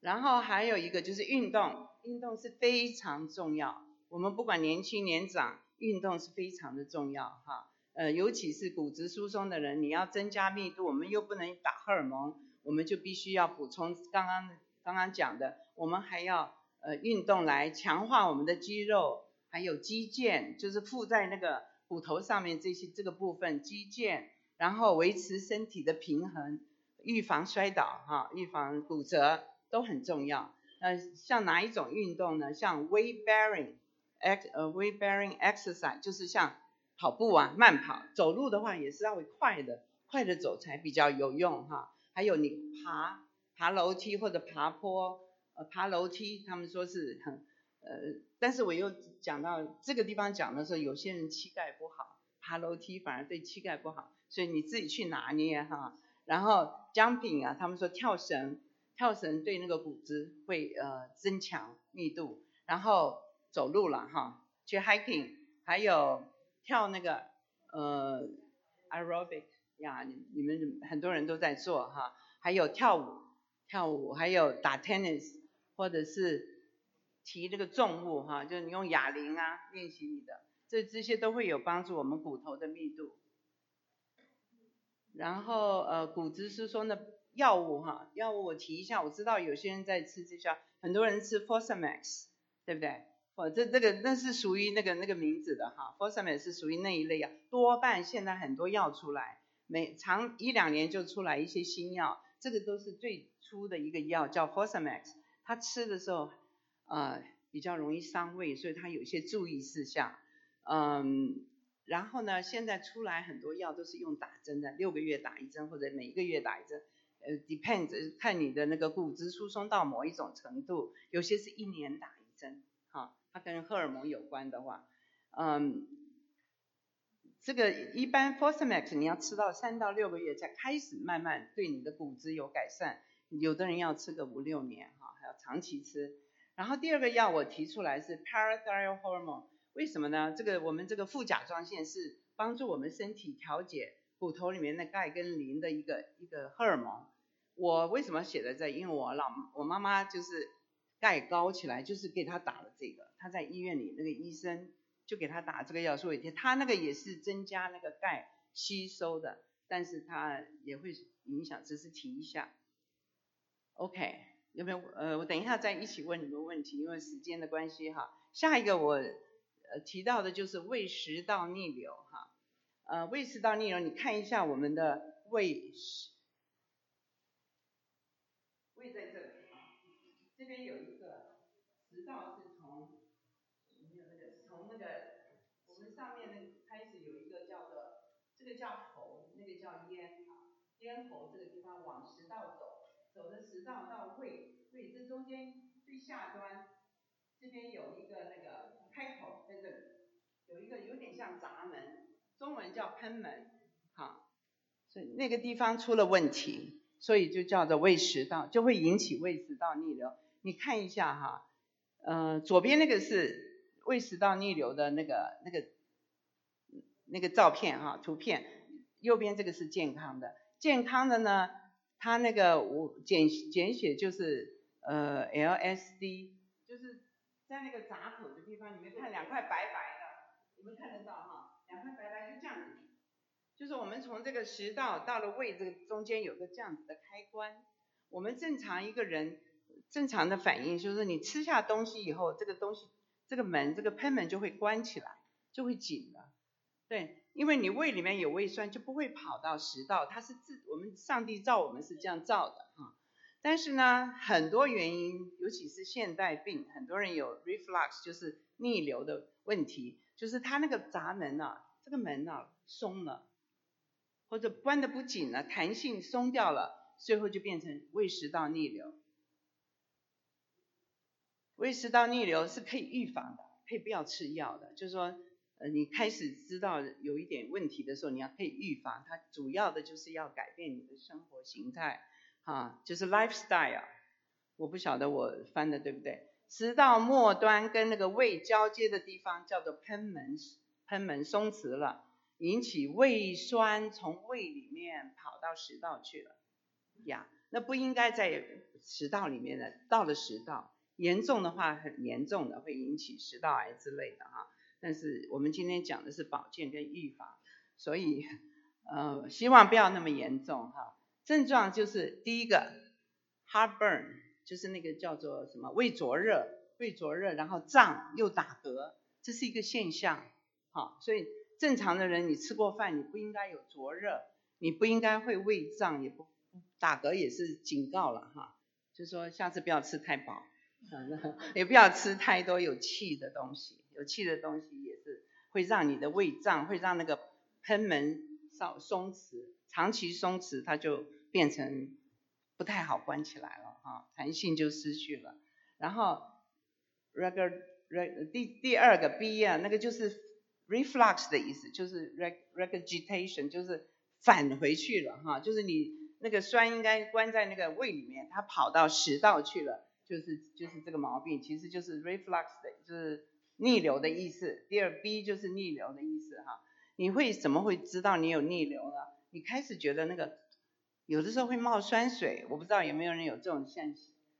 [0.00, 3.82] 然后还有一个就是运动，运动是非常重要。
[4.08, 7.68] 我们不管年轻年长，运动是非常的重要哈。
[7.94, 14.50] 呃，尤其是骨质疏松的人，你要增加密度，我们又不能打荷尔蒙，我们就必须要补充刚刚
[14.82, 21.68] 刚刚讲的，我们还要呃运动来强化我们的肌肉，还有肌腱，就是附在那个。
[21.90, 26.60] 骨头上面这些这个部分肌腱，然后维持身体的平衡，
[27.02, 30.54] 预防摔倒哈，预防骨折都很重要。
[30.80, 32.52] 呃，像哪一种运动呢？
[32.54, 33.74] 像 weight bearing
[34.20, 36.56] ex 呃 weight bearing exercise 就是像
[36.98, 41.92] 跑步啊，慢跑，走路的话也是要快的，快的走才比较有用哈。
[42.12, 43.22] 还有你爬
[43.56, 45.20] 爬楼梯或者爬坡，
[45.54, 47.44] 呃爬楼梯，他们说是很。
[47.82, 47.96] 呃，
[48.38, 48.90] 但是我又
[49.22, 51.94] 讲到这个地方讲的时候，有些人膝盖不好，
[52.42, 55.96] 爬楼梯反而对膝盖不好，所以你自己去拿捏哈。
[56.26, 58.60] 然后 jumping 啊，他们说跳绳，
[59.00, 62.44] 跳绳对那个骨质会呃增强密度。
[62.66, 63.18] 然后
[63.50, 66.22] 走路了哈，去 hiking，还有
[66.62, 67.22] 跳那个
[67.72, 68.28] 呃
[68.90, 69.44] aerobic
[69.78, 72.12] 呀，你你们很多人都在做哈。
[72.40, 73.22] 还有跳舞，
[73.68, 75.24] 跳舞，还有打 tennis，
[75.76, 76.60] 或者是。
[77.22, 80.32] 提这个重物哈，就是你用哑铃啊练习你的，
[80.68, 83.14] 这这些都会有帮助我们骨头的密度。
[85.12, 92.26] 然后呃骨质疏松的药物哈，药物我提一下，我知道有些人在吃这些，很多人吃 Fosamax，
[92.64, 93.02] 对不对？
[93.34, 105.02] 哦这这个那是属于那个那个名字的哈，Fosamax 是属于那一类药，多半现在很多药出来，每长一两年就出来一些新药，这个都是最初的一个药叫 Fosamax，
[105.44, 106.30] 他吃的时候。
[106.92, 110.16] 呃，比较容易伤胃，所以它有些注意事项。
[110.64, 111.46] 嗯，
[111.84, 116.82] 然后呢，现在出来很多药都是用打针的，六个月打一针或者每一个月打一针，
[117.22, 124.86] 呃，depends 看你的那个骨质疏松到某一种程度，有些是一年打一针，哈，它跟荷尔蒙有关的话，
[125.32, 125.86] 嗯，
[127.42, 136.16] 这个一般 f o r s a m a x 你要吃到三到六个月才开始慢慢对你的骨质有改善，有的人要吃个五六年，哈，还要长期吃。
[136.54, 140.34] 然后第二个药我提出来是 parathyroid hormone，为什么呢？
[140.36, 147.04] 这个我们这个副甲状腺是帮助我们身体调节骨头里面的钙跟磷的一个一个荷尔蒙。
[147.60, 148.68] 我为什么写在这？
[148.68, 150.48] 因为我老我妈妈就是
[150.98, 153.10] 钙高起来，就是给她打了这个。
[153.18, 154.72] 她在医院里那个医生
[155.06, 160.92] 就给她打这个药，说一天，她那个也是增加那个钙吸收的，但是它也会
[161.24, 162.52] 影响，只是提一下。
[163.74, 164.26] OK。
[164.52, 164.82] 有没有？
[164.96, 168.10] 呃，我等一下再一起问你们问题，因为时间的关系哈。
[168.32, 172.28] 下一个我呃提到的就是胃食道逆流哈。
[172.86, 176.10] 呃，胃食道逆流，你看一下我们的胃食，
[178.74, 179.78] 在这里啊，
[180.36, 181.38] 这边有一个
[181.78, 182.98] 食道是从
[183.78, 184.84] 没有那个从那个
[185.68, 188.02] 我们上面那开始有一个叫做
[188.36, 192.66] 这个叫喉，那个叫咽啊，咽喉这个地方往食道走。
[193.14, 196.68] 走的食道到胃，胃这中间最下端，
[197.40, 199.76] 这边有一个那个开口在这里，
[200.46, 202.08] 有一个有点像闸门，
[202.38, 203.50] 中文叫喷门，
[203.94, 204.30] 好，
[204.88, 210.12] 所以那个地方出了问题，所以就叫做胃食道，就会引起胃食道逆流。
[210.42, 211.46] 你看一下哈，
[212.04, 215.66] 呃，左边那个是胃食道逆流的那个那个
[217.06, 218.44] 那个照片哈，图片，
[219.00, 221.50] 右边这个是健康的，健康的呢。
[222.02, 226.32] 它那个我简简写就是呃 LSD，
[226.66, 227.04] 就是
[227.46, 231.60] 在那个闸口的地方，你们看两块白白的，你们看得到哈？
[231.68, 232.88] 两块白白就这样子，
[233.54, 237.54] 就是我们从这个食道到了胃这个中间有个这样子的开关。
[238.08, 239.38] 我们正常一个人
[239.90, 242.86] 正常的反应就是你吃下东西以后，这个东西
[243.26, 245.18] 这个门这个喷门就会关起来，
[245.52, 246.30] 就会紧了。
[246.88, 252.94] 对，因为你胃里面有胃酸，就不会跑到食道，它是自我们上帝造我们是这样造的啊。
[253.42, 263.24] 但是呢，很多原因，尤其是现代病，很多人有 reflux，就是逆流的问题，就是他那个闸门啊，这个门啊松了，
[264.28, 268.99] 或者关的不紧了，弹性松掉了，最后就变成胃食道逆流。
[271.60, 275.14] 胃食道逆流是可以预防的，可以不要吃药的，就是说，
[275.58, 282.00] 呃，你开始知道有一点问题的时候，你要可以预防，它主要的就是要改变你的生活形态。
[282.44, 283.84] 啊，就是 lifestyle，
[284.56, 286.26] 我不晓得我翻的对不对。
[286.48, 290.36] 食道末端跟那个胃交接的地方叫做喷门，
[290.86, 292.02] 喷门松弛了，
[292.38, 296.34] 引起胃酸从胃里面跑到食道去了。
[297.04, 298.42] 呀，那不应该在
[298.82, 304.50] 食道里面的，到了食道，严重的话很严重的会引起食道癌之类的哈。
[304.80, 307.26] 但是我们今天讲的是保健跟预防，
[307.76, 308.24] 所以
[308.84, 310.94] 呃希望不要那么严重哈。
[311.24, 312.70] 症状就是第一个
[313.48, 314.04] ，heartburn，
[314.44, 316.46] 就是那个叫做什么胃灼热，
[316.78, 320.26] 胃灼热，然后胀又打嗝，这是一个现象，
[320.70, 321.26] 好，所以
[321.58, 324.20] 正常的人你吃过饭你不应该有灼热，
[324.58, 326.26] 你不应该会胃胀，也不
[326.78, 328.56] 打嗝也是警告了哈，
[328.94, 330.42] 就说下次不要吃太饱，
[331.54, 337.18] 也不要吃太多有气的东西，有气的东西也是会让你的胃胀，会让那个
[337.62, 338.20] 喷门
[338.52, 341.04] 少松弛，长期松弛它就。
[341.32, 341.96] 变成
[342.56, 345.38] 不太好关起来了啊，弹性就失去了。
[345.78, 346.20] 然后
[347.14, 350.20] reg reg 第第二个 B 啊，那个就是
[350.66, 353.86] reflux 的意思，就是 reg regurgitation，就是
[354.18, 363.24] 返回去了哈，就是你那个酸应该关在那个胃里面，它跑到食道去了，就是就是这个毛病，其实就是 reflux 的，就是
[363.56, 364.66] 逆流的意思。
[364.68, 366.60] 第二 B 就是逆流的意思哈。
[366.96, 368.96] 你会怎么会知道你有逆流呢？
[369.30, 370.38] 你开始觉得那个。
[371.06, 373.96] 有的时候会冒酸水，我不知道有没有人有这种现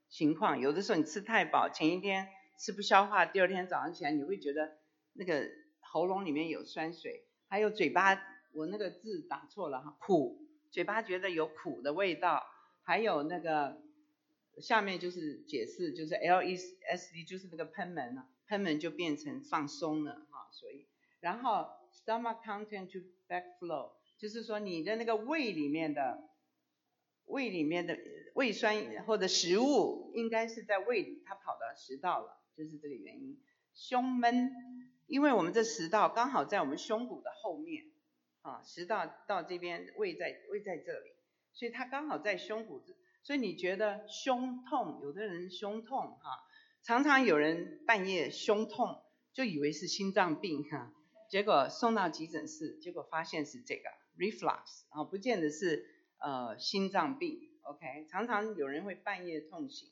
[0.08, 0.60] 情况。
[0.60, 4.76] 有的时候你吃太饱，前一天吃不消化，第二天早上起来你会觉得
[5.14, 5.48] 那个
[5.80, 12.46] 喉咙里面有酸水，还有嘴巴，我那个字打错了哈，苦，嘴巴觉得有苦的味道，
[12.84, 13.82] 还有那个
[14.58, 20.86] 下面就是解释，就是 L E S D 就是那个喷门了，喷门就变成放松了哈，所以
[21.20, 26.28] 然后 stomach content to backflow，就是说你的那个胃里面的。
[27.26, 27.96] 胃里面的
[28.34, 33.40] 胃酸或者食物应该是在胃里，它跑到食道了，就是这个原因。
[33.72, 34.50] 胸闷，
[35.06, 37.84] 因为我们这食道刚好在我们胸骨的后面，
[38.42, 41.12] 啊，食道到这边，胃在胃在这里，
[41.52, 46.44] 所以它刚好在胸骨这，所以你觉得胸痛，有的人胸痛哈，
[46.82, 49.02] 常常有人半夜胸痛，
[49.32, 50.92] 就以为是心脏病哈，
[51.30, 55.96] 结果送到急诊室，结果发现是这个 reflux 啊，不见得是。
[56.22, 59.88] 呃，心脏病，OK，常常有人会半夜痛醒。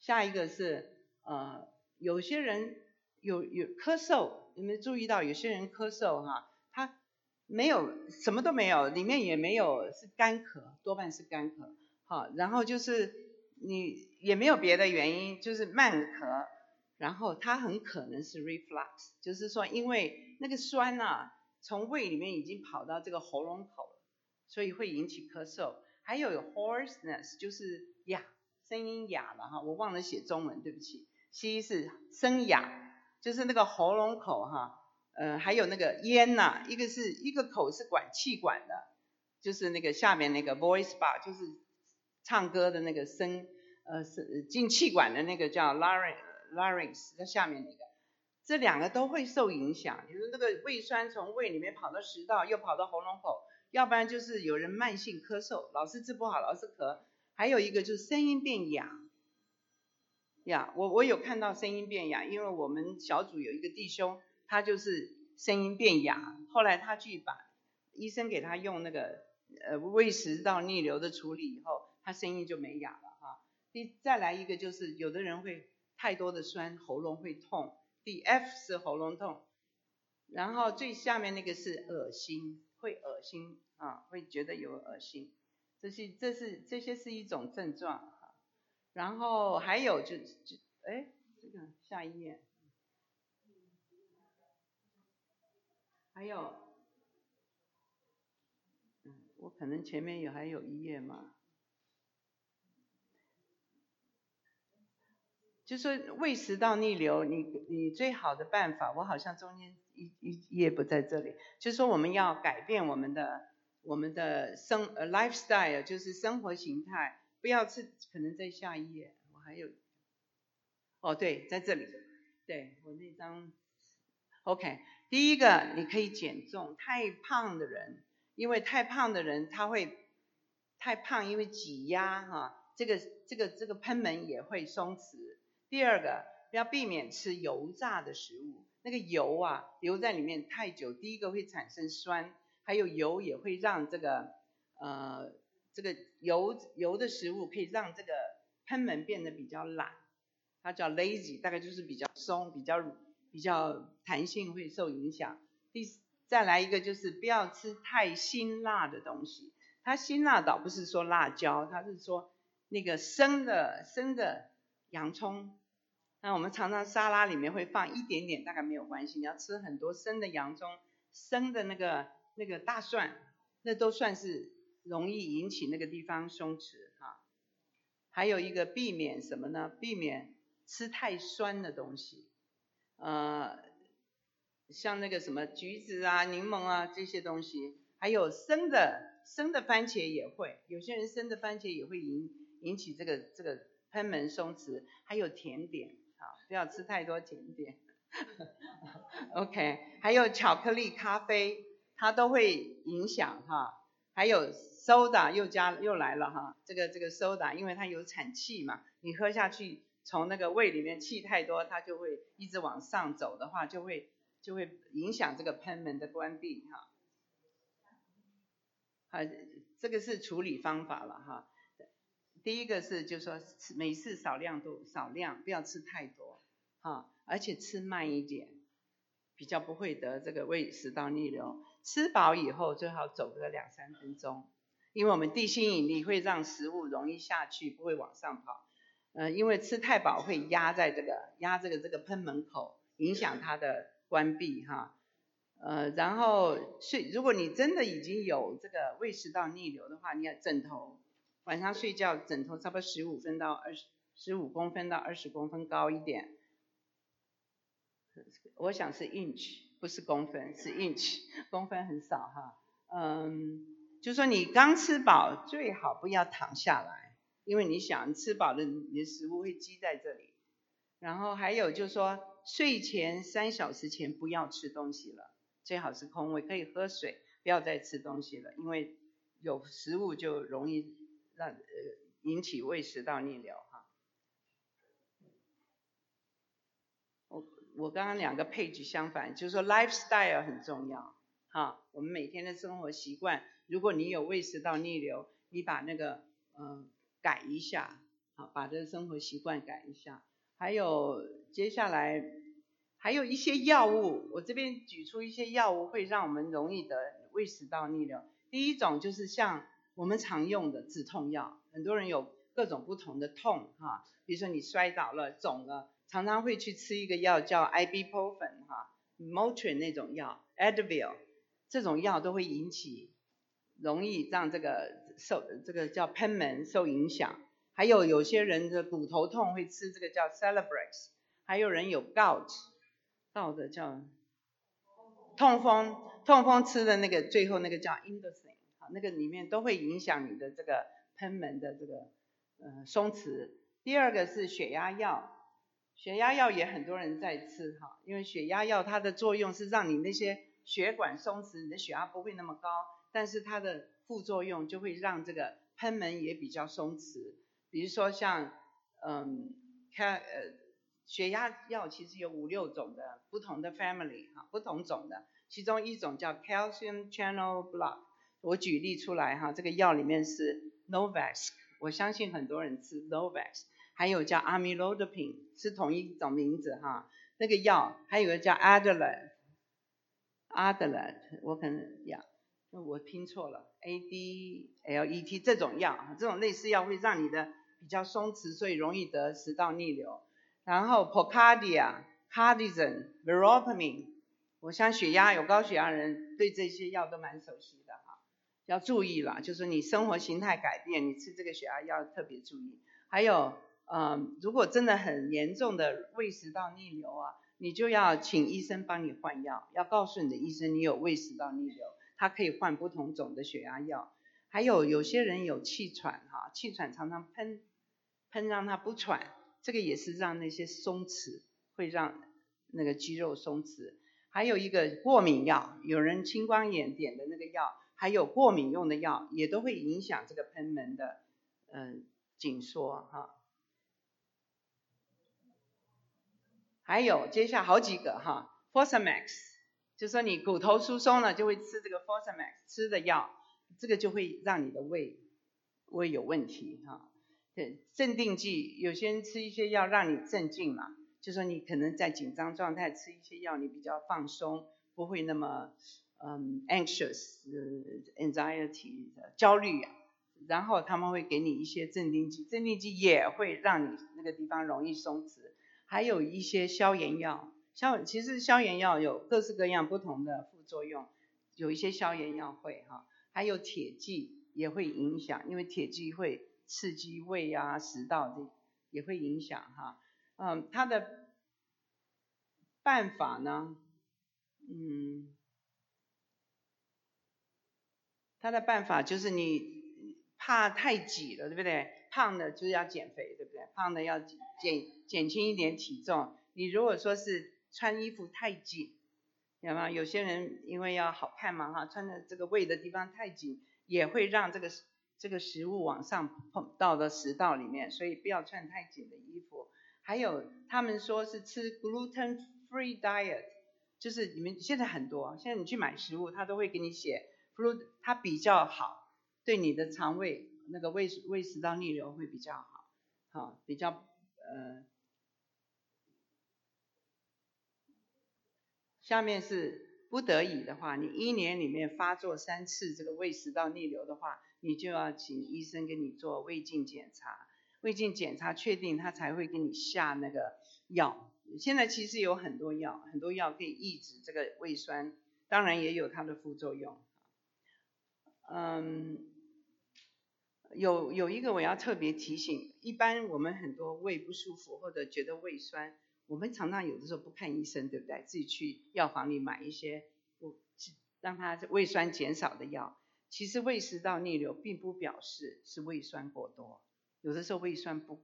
[0.00, 1.66] 下一个是呃，
[1.96, 2.76] 有些人
[3.22, 7.00] 有有咳嗽，有没有注意到有些人咳嗽哈，他
[7.46, 11.74] 没有什么都没有，里面也没有是干咳，多半是干咳，
[12.08, 13.14] 好，然后就是
[13.60, 16.46] 你也没有别的原因，就是慢咳，
[16.96, 23.98] 然后它很可能是 reflux，就是说因为那个酸呐，从胃里面已经跑到这个喉咙口了。
[24.50, 28.24] 所以会引起咳嗽，还有有 hoarseness，就是哑，
[28.66, 31.06] 声音哑了哈，我忘了写中文，对不起。
[31.30, 32.66] 西医是声哑，
[33.20, 34.74] 就是那个喉咙口哈，
[35.12, 38.74] 呃，还有那个咽呐，一个是一个口是管气管的，
[39.42, 41.40] 就是那个下面那个 voice bar，就是
[42.24, 43.46] 唱歌的那个声，
[43.84, 47.78] 呃，是进气管的那个叫 larynx，larynx 在下面那个，
[48.44, 53.38] 这两个都会受影响，就是那个胃酸从胃里面跑到食道，又跑到喉咙口。
[53.70, 57.00] 要不然就是有人慢性咳嗽，老是治不好，老是咳；
[57.34, 58.90] 还有一个就是声音变哑，
[60.44, 66.18] 呀，我我有看到声音变哑，因为我们小组有一个弟兄，他就是声音变哑，
[66.50, 67.34] 后来他去把
[67.92, 69.18] 医生给他用那个
[69.68, 73.44] 呃胃食道逆流的处理以后，他声音就没哑了哈。
[73.70, 77.76] 第再来一个就是有的人会太多的酸，喉咙会痛。
[78.02, 79.44] 第 F 是喉咙痛，
[80.28, 82.64] 然后最下面那个是恶心。
[82.78, 85.36] 会恶心啊，会觉得有恶心，
[85.82, 88.34] 这些这是这些是一种症状哈。
[88.94, 92.42] 然后还有就就哎，这个下一页，
[96.14, 96.54] 还有，
[99.36, 101.34] 我可能前面有还有一页嘛。
[105.68, 113.42] 就是说胃食道逆流，你你最好的办法，我好像中间一一页不在这里，就是说我们要改变我们的
[113.82, 119.68] 我们的生呃 lifestyle，就是生活形态，不要吃，可能在下一页，我还有，
[121.00, 121.86] 哦对，在这里，
[122.46, 123.52] 对我那张
[124.44, 124.78] ，OK，
[125.10, 128.02] 第一个你可以减重，太胖的人，
[128.36, 129.98] 因为太胖的人他会
[130.78, 135.36] 太胖，因为挤压哈，这个这个这个喷门也会松弛。
[135.70, 144.30] 第二个要避免吃油炸的食物，那个油啊留在里面太久，第一个会产生酸，还有油也会让这个
[144.80, 145.30] 呃
[145.74, 148.12] 这个油油的食物可以让这个
[148.66, 149.92] 喷门变得比较懒，
[150.62, 152.82] 它叫 lazy，大概就是比较松，比较
[153.30, 155.38] 比较弹性会受影响。
[155.72, 155.84] 第
[156.28, 159.52] 再来一个就是不要吃太辛辣的东西，
[159.82, 162.32] 它辛辣倒不是说辣椒，它是说
[162.68, 164.48] 那个生的生的。
[164.90, 165.57] 洋葱，
[166.20, 169.20] 那我们常常沙拉里面会放一点点，大概没有关系。
[169.20, 170.68] 你要吃很多生的洋葱、
[171.12, 173.16] 生的那个那个大蒜，
[173.62, 174.50] 那都算是
[174.82, 177.20] 容易引起那个地方松弛哈。
[178.10, 179.68] 还有一个避免什么呢？
[179.80, 180.34] 避免
[180.66, 182.28] 吃太酸的东西，
[182.96, 183.56] 呃，
[184.70, 192.28] 像那个什么橘子啊、柠檬啊这些东西，还有生的生的番茄也会，有些人生的番茄也会引
[192.62, 193.68] 引起这个这个。
[193.90, 195.96] 喷门松弛，还有甜点，
[196.48, 197.78] 不要吃太多甜点。
[199.36, 202.54] OK，还有巧克力、咖啡，它都会
[202.86, 203.74] 影响哈。
[204.14, 214.10] 还有 soda 又加又来了哈，这个这个 soda，因为它有产气嘛，你喝下去，从那个胃里面气太多，它就会一直往上走的话，就会
[214.42, 216.88] 就会影响这个喷门的关闭哈。
[219.10, 219.18] 好，
[219.78, 221.48] 这个是处理方法了哈。
[222.42, 223.38] 第一个是，就说
[223.76, 226.37] 每次少量都少量，不要吃太多，
[226.88, 228.48] 啊，而且吃慢一点，
[229.36, 231.62] 比较不会得这个胃食道逆流。
[231.82, 234.48] 吃饱以后最好走个两三分钟，
[234.94, 238.66] 因为我们地心引力会让食物容易下去，不会往上跑。
[239.12, 244.94] 呃，因为吃太饱会压在这个压这个这个喷门口，影响它的关闭哈。
[245.60, 250.98] 呃，然后睡，如果你真的已经有这个胃食道逆流的话，你要枕头。
[251.44, 253.84] 晚上睡觉，枕头差不多十五分到二十
[254.14, 256.36] 十五公分到二十公分高一点，
[258.58, 262.54] 我想是 inch，不是公分，是 inch，公分很少哈。
[262.92, 263.66] 嗯，
[264.02, 270.34] 就说你刚吃饱，最好不要躺下来，因为你想吃饱了，你的食物会积在这里。
[270.98, 275.34] 然后还有就是说，睡前三小时前不要吃东西了，
[275.64, 278.96] 最好是空胃，可以喝水，不要再吃东西了，因为
[279.40, 280.96] 有食物就容易。
[281.38, 281.56] 让呃
[282.22, 283.86] 引起胃食道逆流哈。
[287.78, 291.14] 我刚刚两个配置相反，就是说 lifestyle 很重要
[291.48, 291.80] 哈。
[291.92, 296.24] 我们每天的生活习惯，如果你有胃食道逆流，你把那个
[296.58, 296.90] 嗯
[297.22, 298.00] 改一下，
[298.34, 300.22] 好，把这个生活习惯改一下。
[300.58, 301.22] 还有
[301.52, 302.22] 接下来
[302.96, 306.96] 还有一些药物，我这边举出一些药物会让我们容易得
[307.32, 308.20] 胃食道逆流。
[308.50, 309.64] 第一种就是像。
[309.94, 321.14] 我们常用的止痛药，很多人有各种不同的痛哈，比如说你摔倒了、肿了，常常会去吃一个药叫 ibuprofen 哈，Motrin 那种药，Advil
[321.68, 323.10] 这种药都会引起，
[323.80, 327.38] 容易让这个受这个叫喷门受影响。
[327.74, 331.10] 还有有些人的骨头痛会吃这个叫 Celebrex，
[331.46, 332.50] 还有人有 gout
[333.32, 334.02] 到的叫
[335.36, 335.94] 痛风，
[336.24, 338.88] 痛风吃的那个最后那个叫 i n d o c i n 好。
[338.90, 340.86] 那个里面都会影响你的这个
[341.18, 342.10] 喷门的这个
[342.58, 343.50] 呃松弛。
[343.84, 345.37] 第二个是血压药，
[345.98, 352.68] 血压药也很多人在吃哈，因为血压药它的作用是让你那些血管松弛，你的血压不会那么高，
[353.12, 357.34] 但是它的副作用就会让这个喷门也比较松弛。
[357.68, 358.52] 比如说像
[359.04, 359.54] 嗯，
[359.94, 360.54] 开呃
[361.04, 367.98] 血压药其实有五六种的不同的 family 哈，不同种的，其中一种叫 calcium channel block。
[368.40, 371.48] 我举例出来哈，这个药里面是 Novax，
[371.80, 373.64] 我相信很多人吃 Novax，
[373.98, 377.10] 还有叫 Amlodipine，是同一种名字哈。
[377.36, 382.24] 那个药还有个叫 Adalat，Adalat，我可能呀，
[382.70, 390.20] 我拼错了，A D L E T 这种药，这种类似药会让你的比较松弛，所以容易得食道逆流。
[390.62, 394.06] 然后 Pocadia、Cardizem、Veropamine，
[394.60, 397.86] 我像血压有高血压人对这些药都蛮熟悉的。
[398.66, 402.78] 要注意了，就是你生活形态改变，你吃这个血压药特别注意。
[403.08, 403.58] 还有
[403.90, 411.84] 嗯，如果真的很严重的胃食道逆流啊，你就要请医生帮你换药，要告诉你的医生你有胃食道逆流，
[412.16, 414.12] 他可以换不同种的血压药。
[414.50, 417.60] 还有有些人有气喘哈，气喘常常喷
[418.30, 421.42] 喷让他不喘，这个也是让那些松弛，
[421.76, 422.22] 会让
[422.68, 423.94] 那个肌肉松弛。
[424.30, 431.16] 还有一个过敏药，有人青光眼点的那个药，还有过敏用的药，也都会影响这个喷门的
[431.72, 432.04] 嗯
[432.36, 433.30] 紧缩哈。
[436.88, 439.26] 还有接下好几个哈，Fosamax，
[439.98, 443.30] 就说你骨头疏松了，就会吃这个 Fosamax 吃的药。
[443.78, 445.20] 这个就会让你的胃
[445.90, 447.10] 胃有问题哈。
[447.54, 450.86] 对，镇定剂，有些人吃一些药让你镇静嘛，
[451.20, 455.70] 就说你可能在紧张状态吃一些药，你比较放松，不会那么
[456.24, 457.36] 嗯 anxious
[458.16, 459.92] anxiety 焦虑啊。
[460.46, 465.47] 然后他们会给你一些镇定剂，镇定剂也会让你那个地方容易松弛。
[465.90, 471.08] 还有一些消炎药，消其实消炎药有各式各样不同的副作用，
[471.54, 473.06] 有一些消炎药会哈。
[473.32, 478.50] 还有铁剂也会影响，因为铁剂会刺激胃啊、食道的，
[478.90, 479.98] 也会影响哈。
[480.36, 481.30] 嗯，它的
[482.82, 483.74] 办法呢，
[484.68, 485.34] 嗯，
[488.40, 489.84] 它的办法就是你
[490.36, 491.90] 怕太挤了，对不对？
[492.10, 493.62] 胖的就是要减肥，对不对？
[493.74, 496.34] 胖的要减减减轻一点体重。
[496.54, 498.94] 你如果说是穿衣服太紧。
[499.60, 499.90] 有吗？
[499.90, 504.70] 有些人因为要好看嘛哈，穿的这个胃的地方太紧，也会让这个
[505.18, 509.66] 这个食物往上碰到的食道里面，所以不要穿太紧的衣服。
[510.02, 512.38] 还有他们说是吃 gluten
[512.70, 513.42] free diet，
[513.98, 519.10] 就是你们现在很多，现在你去买食物，他都会给你写 f r u i t 它比较好，
[519.44, 522.88] 对你的肠胃那个胃胃食道逆流会比较好，
[523.30, 524.86] 好比较呃。
[529.02, 537.26] 下面是不得已的话，你一年里面发作三次这个胃食道逆流的话，你就要请医生给你做胃镜检查，
[537.80, 540.52] 胃镜检查确定他才会给你下那个
[540.88, 541.32] 药。
[541.58, 545.16] 现在其实有很多药，很多药可以抑制这个胃酸，
[545.48, 547.02] 当然也有它的副作用。
[548.50, 549.26] 嗯，
[550.74, 555.96] 有有一个我要特别提醒，一般我们很多胃不舒服或者觉得胃酸。
[556.26, 558.22] 我们常常有的时候不看医生，对不对？
[558.26, 560.04] 自己去药房里买一些
[560.38, 560.58] 不
[561.20, 562.98] 让他胃酸减少的药。
[563.30, 566.82] 其实胃食道逆流并不表示是胃酸过多，
[567.22, 568.22] 有的时候胃酸不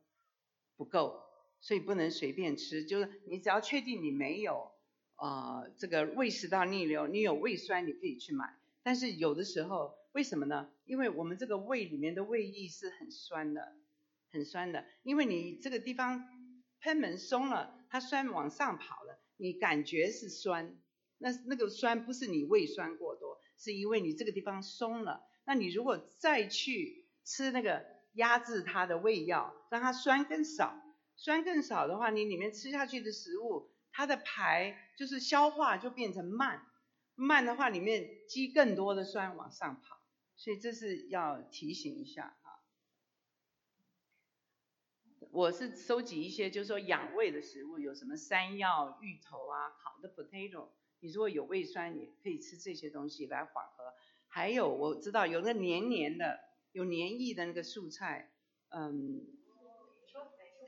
[0.76, 1.22] 不够，
[1.60, 2.84] 所以不能随便吃。
[2.84, 4.70] 就是你只要确定你没有
[5.16, 8.54] 呃这个胃食道逆流，你有胃酸，你可以去买。
[8.82, 10.70] 但是有的时候为什么呢？
[10.84, 13.74] 因为我们这个胃里面的胃液是很酸的，
[14.30, 16.24] 很酸的，因为你这个地方
[16.80, 17.80] 喷门松了。
[17.90, 20.76] 它酸往上跑了，你感觉是酸，
[21.18, 25.22] 那那个酸不是你胃酸过多，是因为你这个地方松了。
[25.44, 27.84] 那你如果再去吃那个
[28.14, 30.76] 压制它的胃药，让它酸更少，
[31.14, 36.66] 酸更少的话，你里面吃下去的食物，它的排就是消化就变成慢，
[37.14, 40.00] 慢的话里面积更多的酸往上跑，
[40.36, 42.60] 所以这是要提醒一下哈。
[45.30, 50.68] 我是收集一些，就是说养胃的食物，有什么山药、芋头啊，烤的 potato。
[51.00, 53.92] 你如果有胃酸，也可以吃这些东西来缓和。
[54.28, 56.40] 还有我知道有那黏黏的、
[56.72, 58.32] 有黏液的那个素菜，
[58.70, 59.26] 嗯，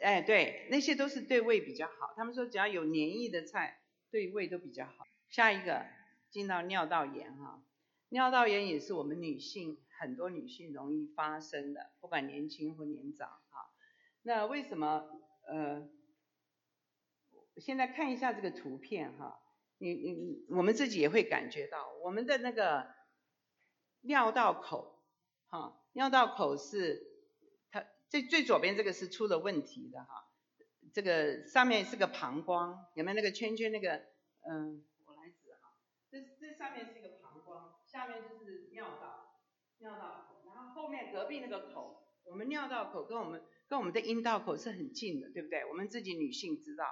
[0.00, 2.12] 哎对，那些都是对胃比较好。
[2.16, 5.06] 他们说只要有黏液的菜，对胃都比较好。
[5.28, 5.86] 下一个
[6.30, 7.62] 进到尿道炎哈，
[8.08, 13.70] 尿道炎也是我们女性很多女性容易发生的，不管年轻或年长哈。
[14.22, 15.08] 那为什么
[15.46, 15.88] 呃？
[17.58, 19.40] 现在看一下这个图片哈，
[19.78, 22.86] 你你你我们自己也会感觉到，我们的那个
[24.02, 25.02] 尿道口
[25.46, 27.02] 哈，尿道口是
[27.70, 30.28] 它最最左边这个是出了问题的哈，
[30.92, 34.04] 这个上面是个膀胱，有没有那个圈圈那个
[34.46, 34.84] 嗯？
[35.06, 35.72] 我来指哈，
[36.10, 37.08] 这这上面是一个，
[37.96, 39.38] 下面就是尿道，
[39.78, 43.42] 尿道口，然后后面隔壁那个口，我们尿道口跟我们。
[43.68, 45.64] 跟我们的阴道口是很近的，对不对？
[45.68, 46.84] 我们自己女性知道，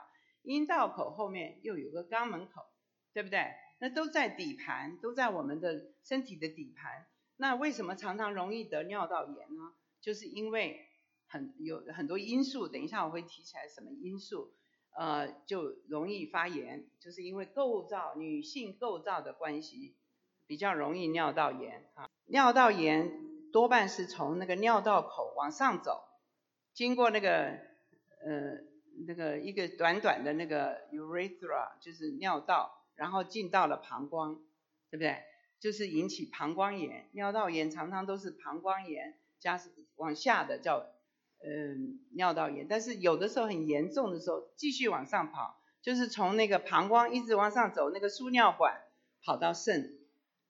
[0.42, 2.66] 阴道口后面又有个肛门口，
[3.12, 3.54] 对不对？
[3.78, 7.06] 那都在底盘，都在我们的身体的底盘。
[7.36, 9.72] 那为什么常常容易得尿道炎呢？
[10.00, 10.84] 就是因为
[11.28, 14.52] 很有很多因素，等一下我会提起来什么因素，
[14.98, 19.94] 呃，就容易发炎，就是因为构造女性构造的关系，
[20.46, 22.08] 比较容易尿道炎啊。
[22.26, 23.10] 尿道炎
[23.52, 26.02] 多半是从那个尿道口往上走。
[26.72, 28.58] 经过那个呃
[29.06, 34.36] 那个一个短短的那个 urethra 就是尿道，然后进到了膀胱，
[34.90, 35.18] 对不对？
[35.60, 39.58] 就是引起膀胱炎，尿道炎常常都是膀胱炎加
[39.96, 40.84] 往下的叫
[41.42, 48.82] 嗯尿道炎，但是有的时候很严重的时候继续往上跑，就是从那个膀胱一直往上走，那个输尿管
[49.24, 49.98] 跑到肾，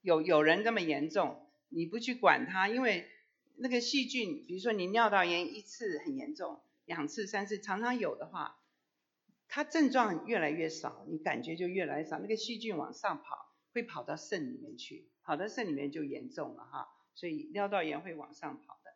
[0.05, 3.09] 有有人这么严重，你不去管它，因为
[3.55, 8.59] 那个细菌，比如说你尿道炎一次很严重，两次三次常常有的话，
[9.47, 13.43] 它症状越来越少，你感觉就越来越少，那个细菌往上跑。
[13.73, 18.91] 会跑到肾里面去，跑到肾里面就严重了哈，所以尿道炎会往上跑的。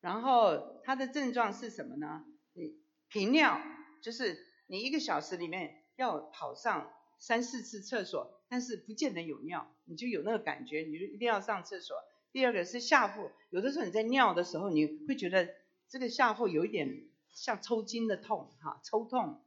[0.00, 2.24] 然后它的症状是什么呢？
[2.52, 2.74] 你
[3.08, 3.60] 频尿，
[4.02, 4.36] 就是
[4.66, 11.96] 你一个小时里面要跑上三四次厕所，但是不见得有尿，你就有那个感觉，你就一定要上厕所。
[12.32, 15.48] 第二个是下腹，有的时候你在尿的时候，你会觉得
[15.88, 19.42] 这个下腹有一点像抽筋的痛哈，抽痛。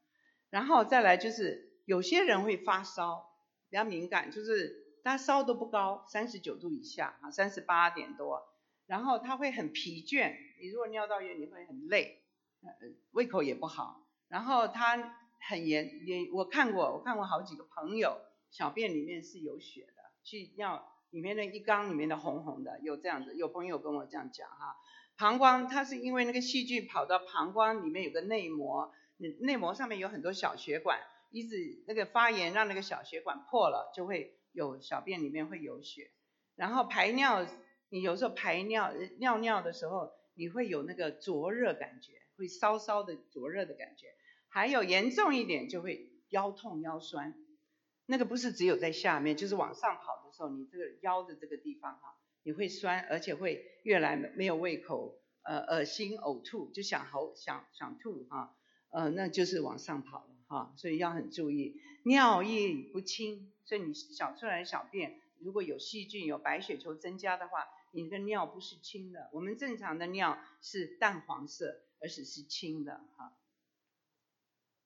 [0.49, 3.27] 然后再来就是有些人会发烧。
[3.71, 8.41] 比较敏感，就是他烧都不高，三十九度以下啊，三十八点多，
[8.87, 12.23] 然后他会很疲倦，你如果尿道炎你会很累，
[12.63, 12.67] 呃，
[13.11, 15.15] 胃口也不好，然后他
[15.47, 18.19] 很严，也我看过，我看过好几个朋友
[18.51, 24.75] 小便里面是有血的，去尿里面的一缸里面的红红的，有这样子，有朋友跟我这样讲哈，
[25.17, 28.91] 膀胱它是因为那个细菌跑到膀胱里面有个内膜，
[29.39, 30.99] 内膜上面有很多小血管。
[31.31, 36.09] 一直那个发炎让那个小血管破了，就会有小便里面会有血，
[36.55, 37.45] 然后排尿，
[37.89, 44.07] 你有时候排尿尿尿的时候，你会有那个灼热感觉，会稍稍的灼热的感觉，
[44.47, 47.35] 还有严重一点就会腰痛腰酸，
[48.09, 58.55] 那个不是只有在下面，就是往上跑的时候，你这个腰的这个地方哈，你会酸，而且会越来没有胃口，呃，恶心呕吐，就想吼想想吐哈，
[58.89, 60.35] 呃，那就是往上跑了。
[60.47, 69.29] 哈，所以要很注意，尿液不清，所以你小出来小便如果有细菌、有白血球增加的话，你的尿不是清的。
[69.31, 73.37] 我们正常的尿是淡黄色，而且是清的哈。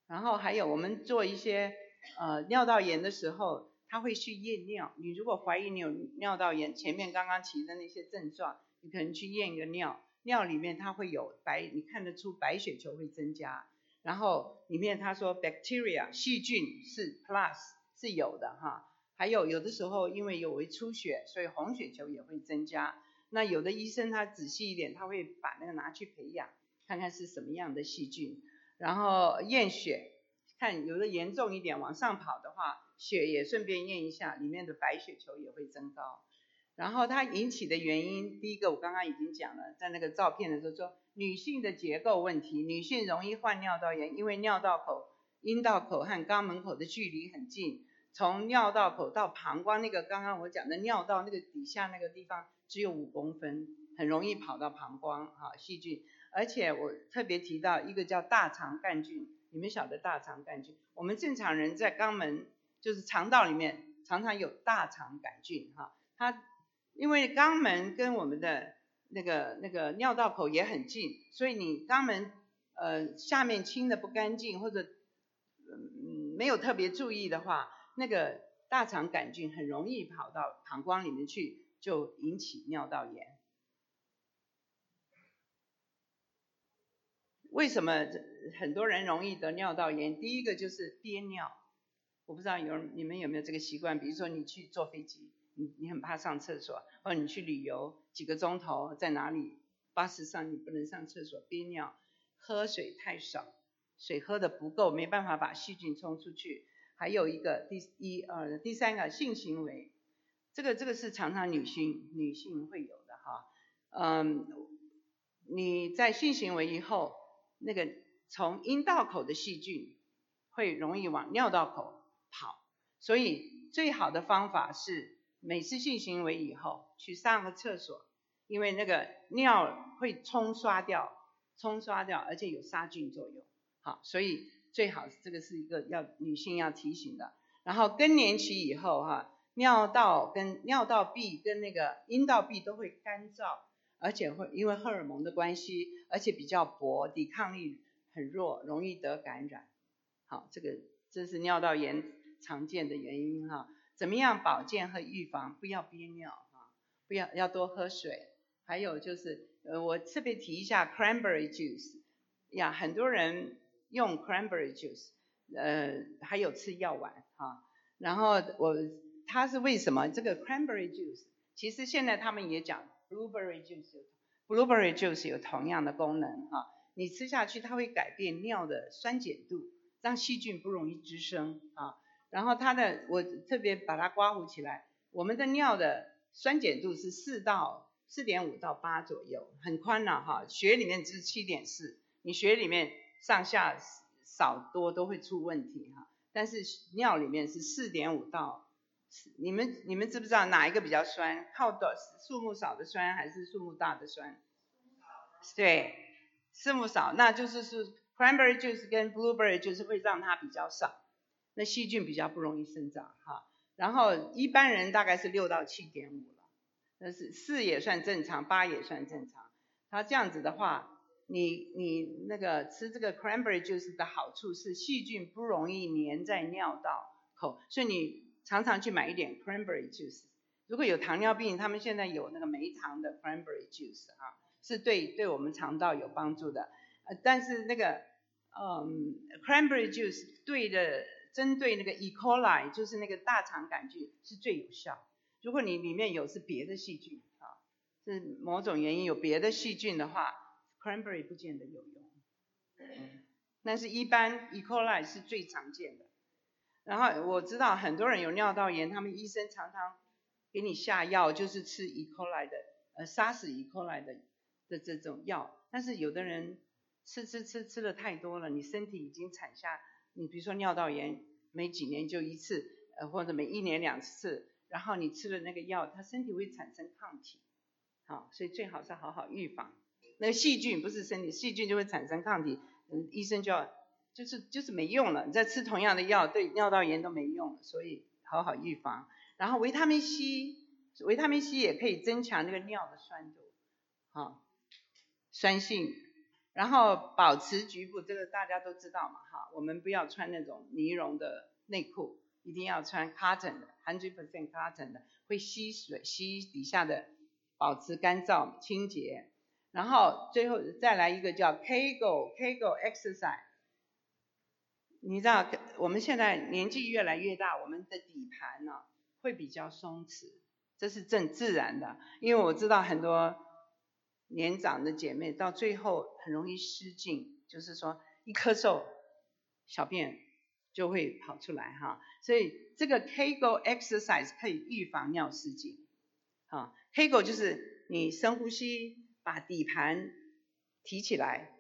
[0.08, 1.74] 然后还有我们做一些
[2.18, 4.94] 呃尿道炎的时候，他会去验尿。
[4.98, 13.66] 你如果怀疑你有尿道炎，前面刚刚提的那些症状，你可能去验一个尿，尿里面它会有白，你看得出白血球会增加。
[14.02, 17.56] 然后里面他说 bacteria 细菌是 plus
[17.96, 18.86] 是有的哈，
[19.16, 22.96] 还有有的时候因为有为出血，所以红血球也会增加。
[23.30, 26.50] 那有的医生他仔细一点，他会把那个拿去培养，
[26.88, 28.42] 看看是什么样的细菌。
[28.78, 30.12] 然后验血，
[30.64, 36.02] 看有的严重一点往上跑的话，血也顺便验一下，里面的白血球也会增高。
[36.78, 40.94] 然后它引起的原因，第一个我刚刚已经讲了，在那个照片的时候说。
[41.16, 45.06] 女性的结构问题，女性容易患尿道炎，因为尿道口、
[45.42, 56.02] 阴道口和肛门口的距离很近，从尿道口到膀胱那个刚刚我讲的尿道那个底下那个地方只有五公分，很容易跑到膀胱哈细菌，
[56.32, 60.76] 而且我特别提到一个叫大肠杆菌，你们晓得大肠杆菌？
[60.96, 62.48] 我们正常人在肛门
[62.82, 66.44] 就是肠道里面常常有大肠杆菌哈，它
[66.96, 68.74] 因为肛门跟我们的
[69.10, 72.32] 那个那个尿道口也很近，所以你肛门
[72.74, 83.28] 呃下面清的不干净或者嗯没有特别注意的话，那个大肠杆菌很容易跑到膀胱里面去，就引起尿道炎。
[87.54, 88.08] 为什么
[88.60, 90.20] 很多人容易得尿道炎？
[90.20, 91.52] 第一个就是憋尿，
[92.26, 95.32] 我不知道有你们有没有这个习惯，比如说你去坐飞机。
[95.56, 99.60] 你你很怕上厕所，或者你去旅游几个钟头在哪里，
[99.94, 101.96] 巴士上你不能上厕所憋尿，
[102.40, 103.54] 喝水太少，
[104.00, 106.66] 水喝的不够，没办法把细菌冲出去。
[106.96, 109.92] 还有一个第一二第三个性行为，
[110.56, 113.46] 这个这个是常常女性女性会有的哈，
[113.92, 114.48] 嗯，
[115.46, 117.16] 你在性行为以后，
[117.64, 117.88] 那个
[118.30, 119.96] 从阴道口的细菌
[120.52, 122.64] 会容易往尿道口跑，
[123.00, 125.22] 所以最好的方法是。
[125.46, 128.06] 每次性行为以后去上个厕所，
[128.48, 131.12] 因为那个尿会冲刷掉，
[131.58, 133.44] 冲刷掉，而且有杀菌作用。
[133.82, 137.34] 好，所以最好这个是一个要女性要提醒的。
[137.64, 143.44] 然后更年期以后哈，尿道跟尿道壁跟那个阴道壁都会干燥，
[144.04, 147.82] 而且会因为荷尔蒙的关系，而且比较薄，抵抗力
[148.12, 149.66] 很弱，容易得感染。
[150.28, 150.78] 好，这个
[151.10, 152.04] 这是尿道炎
[152.42, 153.70] 常见的原因哈。
[153.96, 155.56] 怎么样保健和预防？
[155.58, 156.68] 不要憋尿啊，
[157.08, 158.28] 不要要多喝水。
[158.66, 162.02] 还有就是，呃，我特别提一下 cranberry juice
[162.50, 163.58] 呀，很多人
[163.90, 165.12] 用 cranberry juice，
[165.56, 167.64] 呃，还有吃药丸哈。
[167.98, 168.76] 然后我
[169.28, 171.24] 它是为什么这个 cranberry juice？
[171.56, 176.66] 其实现在他们也讲 blueberry juice，blueberry juice 有同样的功能哈。
[176.96, 179.62] 你吃下去它会改变尿的酸碱度，
[180.02, 181.96] 让细菌不容易滋生啊。
[182.30, 190.46] 然后它的我特别把它刮胡起来，我们的尿的酸碱度是四到四点五到八左右，很宽了哈。
[190.48, 192.92] 血里面只是七点四，你血里面
[193.22, 193.78] 上下
[194.26, 196.10] 少多都会出问题哈。
[196.32, 196.64] 但是
[196.96, 198.68] 尿里面是四点五到，
[199.38, 201.46] 你们你们知不知道哪一个比较酸？
[201.56, 201.96] 靠的
[202.28, 204.42] 树木少的酸还是树木大的酸？
[205.56, 205.94] 对，
[206.54, 207.86] 树木少，那就是是
[208.16, 211.00] cranberry juice 跟 blueberry juice 会让它比较少。
[211.56, 213.46] 那细菌比较不容易生长哈，
[213.76, 216.50] 然后一般人大概是六到七点五了，
[216.98, 219.44] 那是四也算正常，八也算正常。
[219.92, 227.06] 它这样子的话，你你那个吃这个 cranberry juice 的好处是细菌不容易粘在尿道
[227.36, 230.24] 口，所以你常常去买一点 cranberry juice。
[230.68, 234.24] 如果有糖尿病，他们现在有那个没糖的 cranberry juice 啊，
[234.62, 236.70] 是对对我们肠道有帮助的。
[237.06, 238.02] 呃，但是那个
[238.60, 239.16] 嗯
[239.46, 241.06] cranberry juice 对的。
[241.34, 242.12] 针对那个 E.
[242.12, 245.04] coli，就是那个大肠杆菌是最有效。
[245.42, 247.58] 如果你里面有是别的细菌啊，
[248.06, 250.32] 是某种原因有别的细菌的话
[250.80, 252.04] ，cranberry 不见得有用。
[252.78, 253.24] 嗯，
[253.64, 254.62] 但是一般 E.
[254.62, 256.06] coli 是最常见的。
[256.84, 259.96] 然后我知道很多人有尿道炎，他们医生常常
[260.52, 262.10] 给你下药，就是吃 E.
[262.12, 262.58] coli 的，
[262.96, 263.70] 呃，杀死 E.
[263.70, 264.16] coli 的
[264.70, 265.56] 的这种药。
[265.72, 266.60] 但是有的人
[267.06, 269.80] 吃吃吃吃的太多了，你身体已经产下。
[270.14, 272.64] 你比如说尿道炎，每几年就一次，
[273.00, 277.40] 呃或者每一年两次，然后你吃了那个药，它身体会产生抗体，
[278.06, 279.74] 好，所以最好是好好预防。
[280.20, 282.60] 那个细菌不是身体细菌就会产生抗体，
[282.92, 283.68] 嗯，医生就要
[284.14, 289.08] 就是就是没用了，你再吃同样的药对尿道炎都没用了，所以好好预防。
[289.38, 290.56] 然后维他命 C，
[291.04, 293.40] 维他命 C 也可以增强那个尿的酸度，
[294.12, 294.44] 好，
[295.32, 295.94] 酸性。
[296.54, 307.06] 然后保持局部，这个大家都知道嘛，哈，我们不要穿那种尼绒的内裤，一定要穿 cotton 的，hundred percent cotton 的，会吸水，吸底下的，
[307.58, 309.32] 保持干燥清洁。
[309.72, 313.40] 然后最后再来一个叫 Kegel Kegel exercise，
[315.04, 315.46] 你知道
[315.78, 318.72] 我们现在年纪越来越大，我们的底盘呢
[319.22, 320.26] 会比较松弛，
[320.78, 323.36] 这是正自然的，因为我知道很多。
[324.30, 328.82] 年长的姐妹到最后很容易失禁，就是说一咳嗽，
[329.68, 330.18] 小便
[330.72, 332.02] 就会跑出来哈。
[332.24, 335.86] 所以这个 Kegel exercise 可以预防尿失禁。
[336.48, 340.12] 哈，Kegel 就是你深呼吸，把底盘
[340.84, 341.52] 提起来，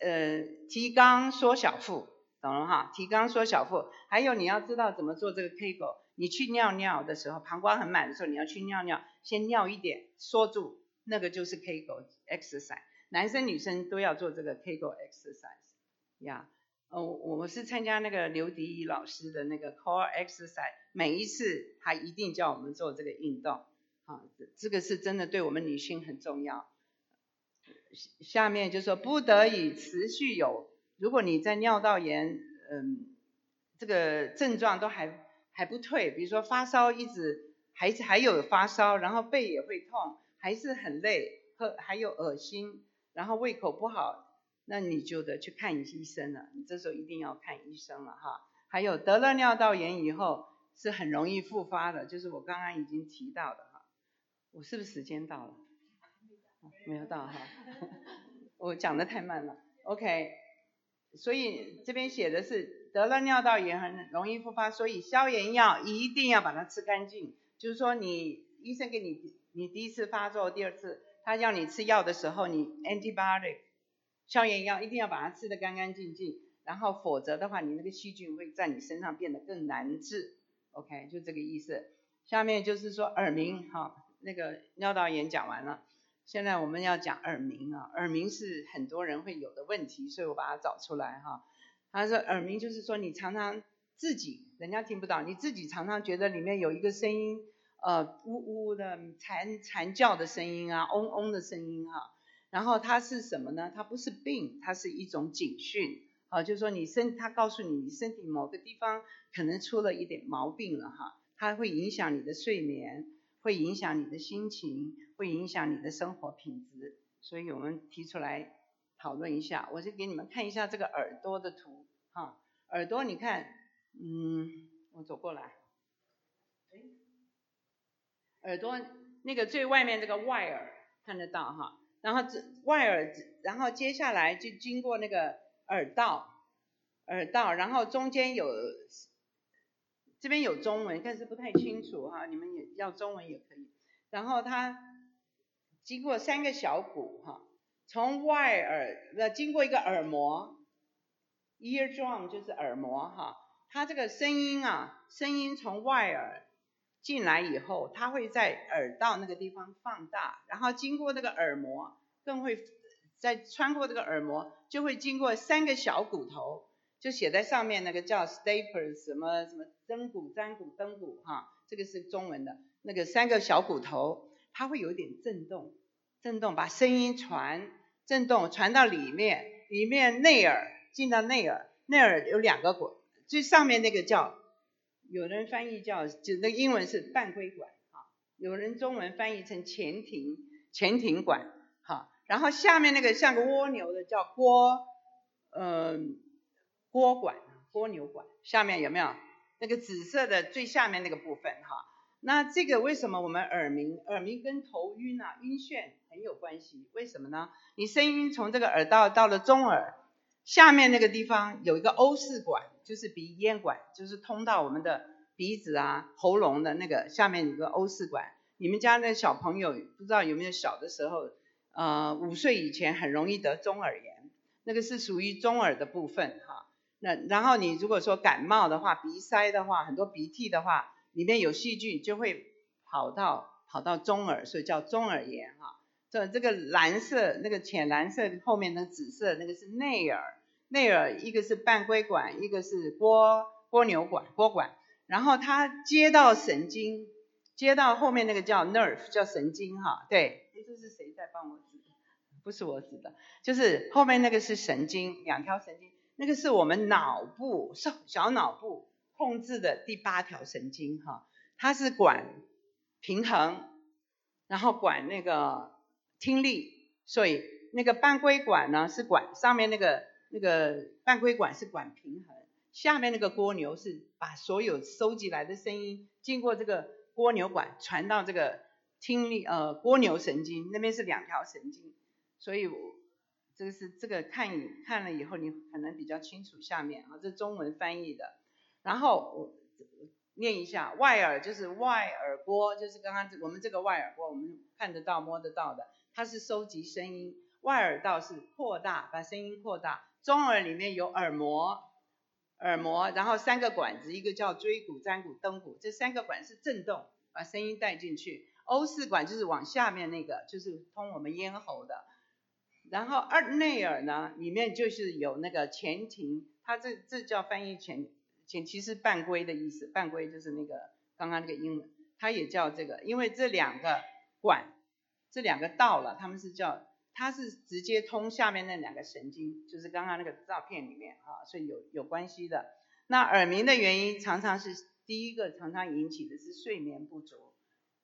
[0.00, 2.08] 呃，提肛缩小腹，
[2.44, 2.92] 懂了哈？
[2.94, 3.86] 提肛缩小腹。
[4.08, 10.78] 还有你要知道怎么做这个 Kegel，你去尿尿的时候，膀胱很满的时候，你要去尿尿，先尿一点，缩住。
[11.06, 12.78] 那个就是 Kegel exercise，
[13.10, 16.48] 男生女生都要做这个 Kegel exercise，呀，
[16.88, 23.64] 呃，我是参加那个刘迪仪老师的那个 core exercise，每一次他一定叫我们做这个运动，
[24.06, 24.22] 啊，
[24.56, 26.66] 这个是真的对我们女性很重要。
[28.20, 32.38] 下面就说不得已持续有，如果你在尿道炎，
[32.70, 33.16] 嗯，
[33.78, 40.18] 这个症状都还还不退，比如说发烧一直还还有发烧，然后背也会痛。
[40.36, 42.84] 还是很累，和还有恶心，
[43.14, 44.26] 然后胃口不好，
[44.66, 46.50] 那你就得去看医生了。
[46.54, 48.42] 你这时候一定要看医生了哈。
[48.68, 50.44] 还有得了尿道炎以后
[50.76, 53.86] 是很容易复发的，就是我刚刚已经提到的哈。
[54.52, 55.54] 我是不是时间到了？
[56.86, 57.32] 没有到哈。
[58.58, 59.56] 我讲的太慢了。
[59.84, 60.30] OK，
[61.16, 67.34] 所以这边写的是得了尿道炎很容易复发，所以消炎药一定要把它吃干净。
[67.58, 69.34] 就是说你医生给你。
[69.56, 73.58] 你第一次发作，第二次他要你吃药的时候，你 antibiotic
[74.26, 76.34] 消炎药一定要把它吃的干干净净，
[76.64, 80.38] 然后否则的话，你那个细菌会在你身上变得更难治。
[80.72, 81.88] OK，就这个意思。
[82.26, 85.84] 下面就是说耳鸣，哈，那个尿道炎讲完了，
[86.26, 91.44] 现在我们要讲耳鸣啊，耳鸣是很多人会有的问题，所以我把它找出来哈。
[91.92, 93.62] 他说耳鸣就是说你常常
[93.96, 97.38] 自己人家听不到，你自己常常觉得里面有一个声音。
[97.86, 102.00] 呃，呜呜的惨惨叫的声音啊，嗡嗡的声音哈，
[102.48, 103.70] 然后它是什么呢？
[103.74, 106.00] 它不是病，它是一种警讯，
[106.30, 109.02] 啊，就是说你身，它告诉你你身体某个地方
[109.34, 113.04] 可能出了一点毛病了哈，它会影响你的睡眠，
[113.44, 118.56] 会影响你的心情，会影响你的生活品质，所以我们提出来
[118.96, 119.68] 讨论一下。
[119.70, 122.40] 我就给你们看一下这个耳朵的图哈，
[122.70, 123.46] 耳朵你看，
[124.00, 124.48] 嗯，
[124.92, 125.52] 我走过来，
[128.44, 128.80] 耳朵
[129.22, 130.72] 那个最外面这个外耳
[131.04, 135.36] 看得到哈，然后这外耳，然后接下来就经过那个
[135.68, 136.46] 耳道，
[137.08, 138.46] 耳道，然后中间有。
[140.24, 143.70] 这边有中文，但是不太清楚哈，你们也要中文也可以。
[144.08, 144.78] 然后它
[145.82, 147.42] 经过三个小骨哈，
[147.86, 150.56] 从外耳呃经过一个耳膜
[151.60, 153.36] ，eardrum 就是耳膜哈，
[153.68, 156.46] 它这个声音啊，声音从外耳
[157.02, 162.64] 进来以后，它会在耳道那个地方放大，然后经过那个耳膜，更会
[163.18, 166.66] 再穿过这个耳膜，就会经过三个小骨头。
[167.04, 175.74] 就写在上面那个叫 staples 什么什么针骨、粘骨、灯骨哈，这个是中文的那个三个小骨头，它会有点震动，
[176.22, 177.70] 震动把声音传，
[178.06, 182.90] 震动传到里面，里面内耳进到内耳，内耳有两个管，
[183.28, 184.34] 最上面那个叫，
[185.10, 188.00] 有人翻译叫就那英文是半规管哈，
[188.38, 190.38] 有人中文翻译成前庭
[190.72, 191.52] 前庭管
[191.82, 194.86] 哈，然后下面那个像个蜗牛的叫郭，
[195.50, 196.23] 嗯。
[196.94, 197.34] 波管，
[197.72, 199.08] 波牛管，下面有没有
[199.58, 201.84] 那个紫色的最下面那个部分哈？
[202.20, 203.98] 那这个为什么我们耳鸣？
[204.06, 206.88] 耳鸣跟头晕啊、晕眩很有关系。
[206.92, 207.50] 为什么呢？
[207.74, 209.92] 你声音从这个耳道到了中耳，
[210.44, 218.24] 下面那个地方有一个欧式管，就是鼻咽管，就是通到我们的鼻子啊、喉咙的那个下面有个欧式管。
[218.56, 221.28] 你们家那小朋友不知道有没有小的时候，
[221.72, 224.30] 呃，五岁以前很容易得中耳炎，
[224.62, 226.66] 那个是属于中耳的部分哈。
[227.04, 232.46] 那然后你如果说感冒的话，鼻塞的话，很多鼻涕的话，里面有细菌就会
[232.86, 235.76] 跑到跑到中耳，所以叫中耳炎哈。
[236.08, 240.22] 这这个蓝色那个浅蓝色后面的紫色那个是内耳，
[240.68, 244.74] 内耳一个是半规管，一个是蜗蜗牛管蜗管，
[245.06, 247.06] 然后它接到神经，
[247.54, 251.64] 接到后面那个叫 nerve 叫神经哈，对，这是谁在帮我指？
[252.42, 255.93] 不是我指的，就是后面那个是神经，两条神经。
[256.16, 262.24] 那个是我们脑部小小脑部控制的第八条神经哈，它是管
[263.00, 263.62] 平衡，
[264.46, 265.72] 然后管那个
[266.20, 267.42] 听力，所以
[267.72, 272.36] 那个半规管呢是管上面那个那个半规管是管平衡，
[272.72, 278.60] 下面那个蜗牛是把所有收集来的声音经过这个蜗牛管传到这个
[279.00, 281.92] 听力呃蜗牛神经那边是两条神经，
[282.38, 283.03] 所以我。
[283.56, 284.48] 这个是这个看
[284.84, 288.34] 看了以后，你可能比较清楚下面啊，这中文翻译的。
[288.82, 289.54] 然后我
[290.34, 297.36] 念一下，外耳就是外耳郭，就是刚刚我们这个外耳郭，我们看得到摸得到的，它是收集声音。
[297.60, 300.04] 外耳道是扩大，把声音扩大。
[300.22, 301.82] 中耳里面有耳膜，
[302.58, 308.48] 耳膜，然后三个管子，一个叫椎骨、粘骨、灯骨，这三个管是振动，把声音带进去。
[308.64, 311.94] 欧式管就是往下面那个，就是通我们咽喉的。
[312.90, 318.06] 然后二内耳呢，里面就是有那个前庭，它这这叫翻译前
[318.46, 320.74] 前，其实半规的意思，半规就是那个
[321.16, 324.00] 刚刚那个英文，它也叫这个，因为这两个
[324.40, 324.72] 管，
[325.30, 332.66] 这两个道了，他们是叫，它是直接通下面那两个神经，就是刚刚那个照片里面啊，所以有有关系的。
[333.08, 334.70] 那耳鸣的原因常常是
[335.04, 337.36] 第一个常常引起的是睡眠不足，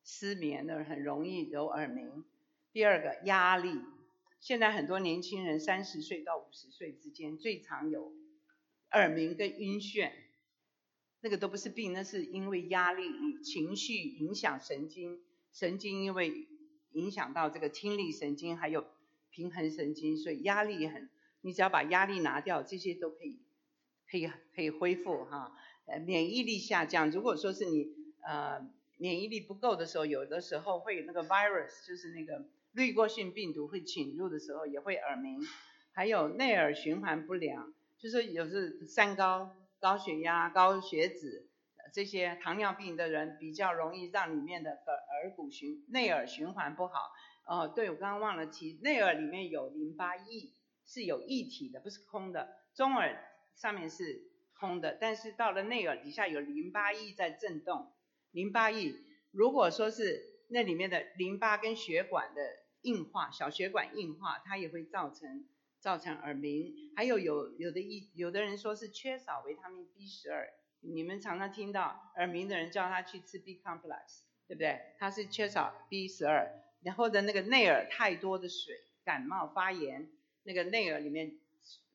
[0.02, 2.24] 失眠的很容易有耳鸣，
[2.72, 3.80] 第二个压力。
[4.40, 8.14] 现在很多年轻人三十岁到五十岁之间最常有
[8.90, 10.10] 耳鸣跟晕眩，
[11.20, 13.02] 那个都不是病，那是因为压力、
[13.44, 15.20] 情绪影响神经，
[15.52, 16.48] 神经因为
[16.92, 18.86] 影响到这个听力神经还有
[19.28, 21.10] 平衡神经，所以压力很，
[21.42, 23.42] 你只要把压力拿掉，这些都可以
[24.10, 25.54] 可以可以恢复哈。
[25.84, 27.88] 呃，免疫力下降，如果说是你
[28.26, 28.66] 呃
[28.96, 32.48] 免疫力不够的时候，有的时候会有那个 virus 就是那个。
[32.72, 35.40] 滤过性病毒会侵入的时候也会耳鸣，
[35.92, 41.48] 还有内耳循环不良，就是有时三高、高血压、高血脂
[41.92, 46.94] 这些糖尿病的人比较容易让里面的耳耳骨循内耳循环不好。
[47.46, 50.52] 哦，对我刚刚忘了提，内耳里面有淋巴液
[50.86, 52.48] 是有液体的，不是空的。
[52.76, 53.18] 中耳
[53.56, 54.22] 上面是
[54.60, 57.90] 空的，但是到了内耳底下有淋巴液在震动。
[58.30, 58.94] 淋巴液
[59.32, 62.40] 如果说是那里面的淋巴跟血管的
[62.82, 65.46] 硬化，小血管硬化，它也会造成
[65.80, 66.74] 造成耳鸣。
[66.96, 70.48] 还有有有的一有的人说是缺少维他命 B 十二，
[70.80, 74.80] 你们常常听到耳鸣的人叫他去吃 B complex，对不对？
[74.98, 76.50] 他是缺少 B 十二，
[76.82, 78.74] 然后的那个内耳太多的水，
[79.04, 80.10] 感冒发炎，
[80.42, 81.38] 那个内耳里面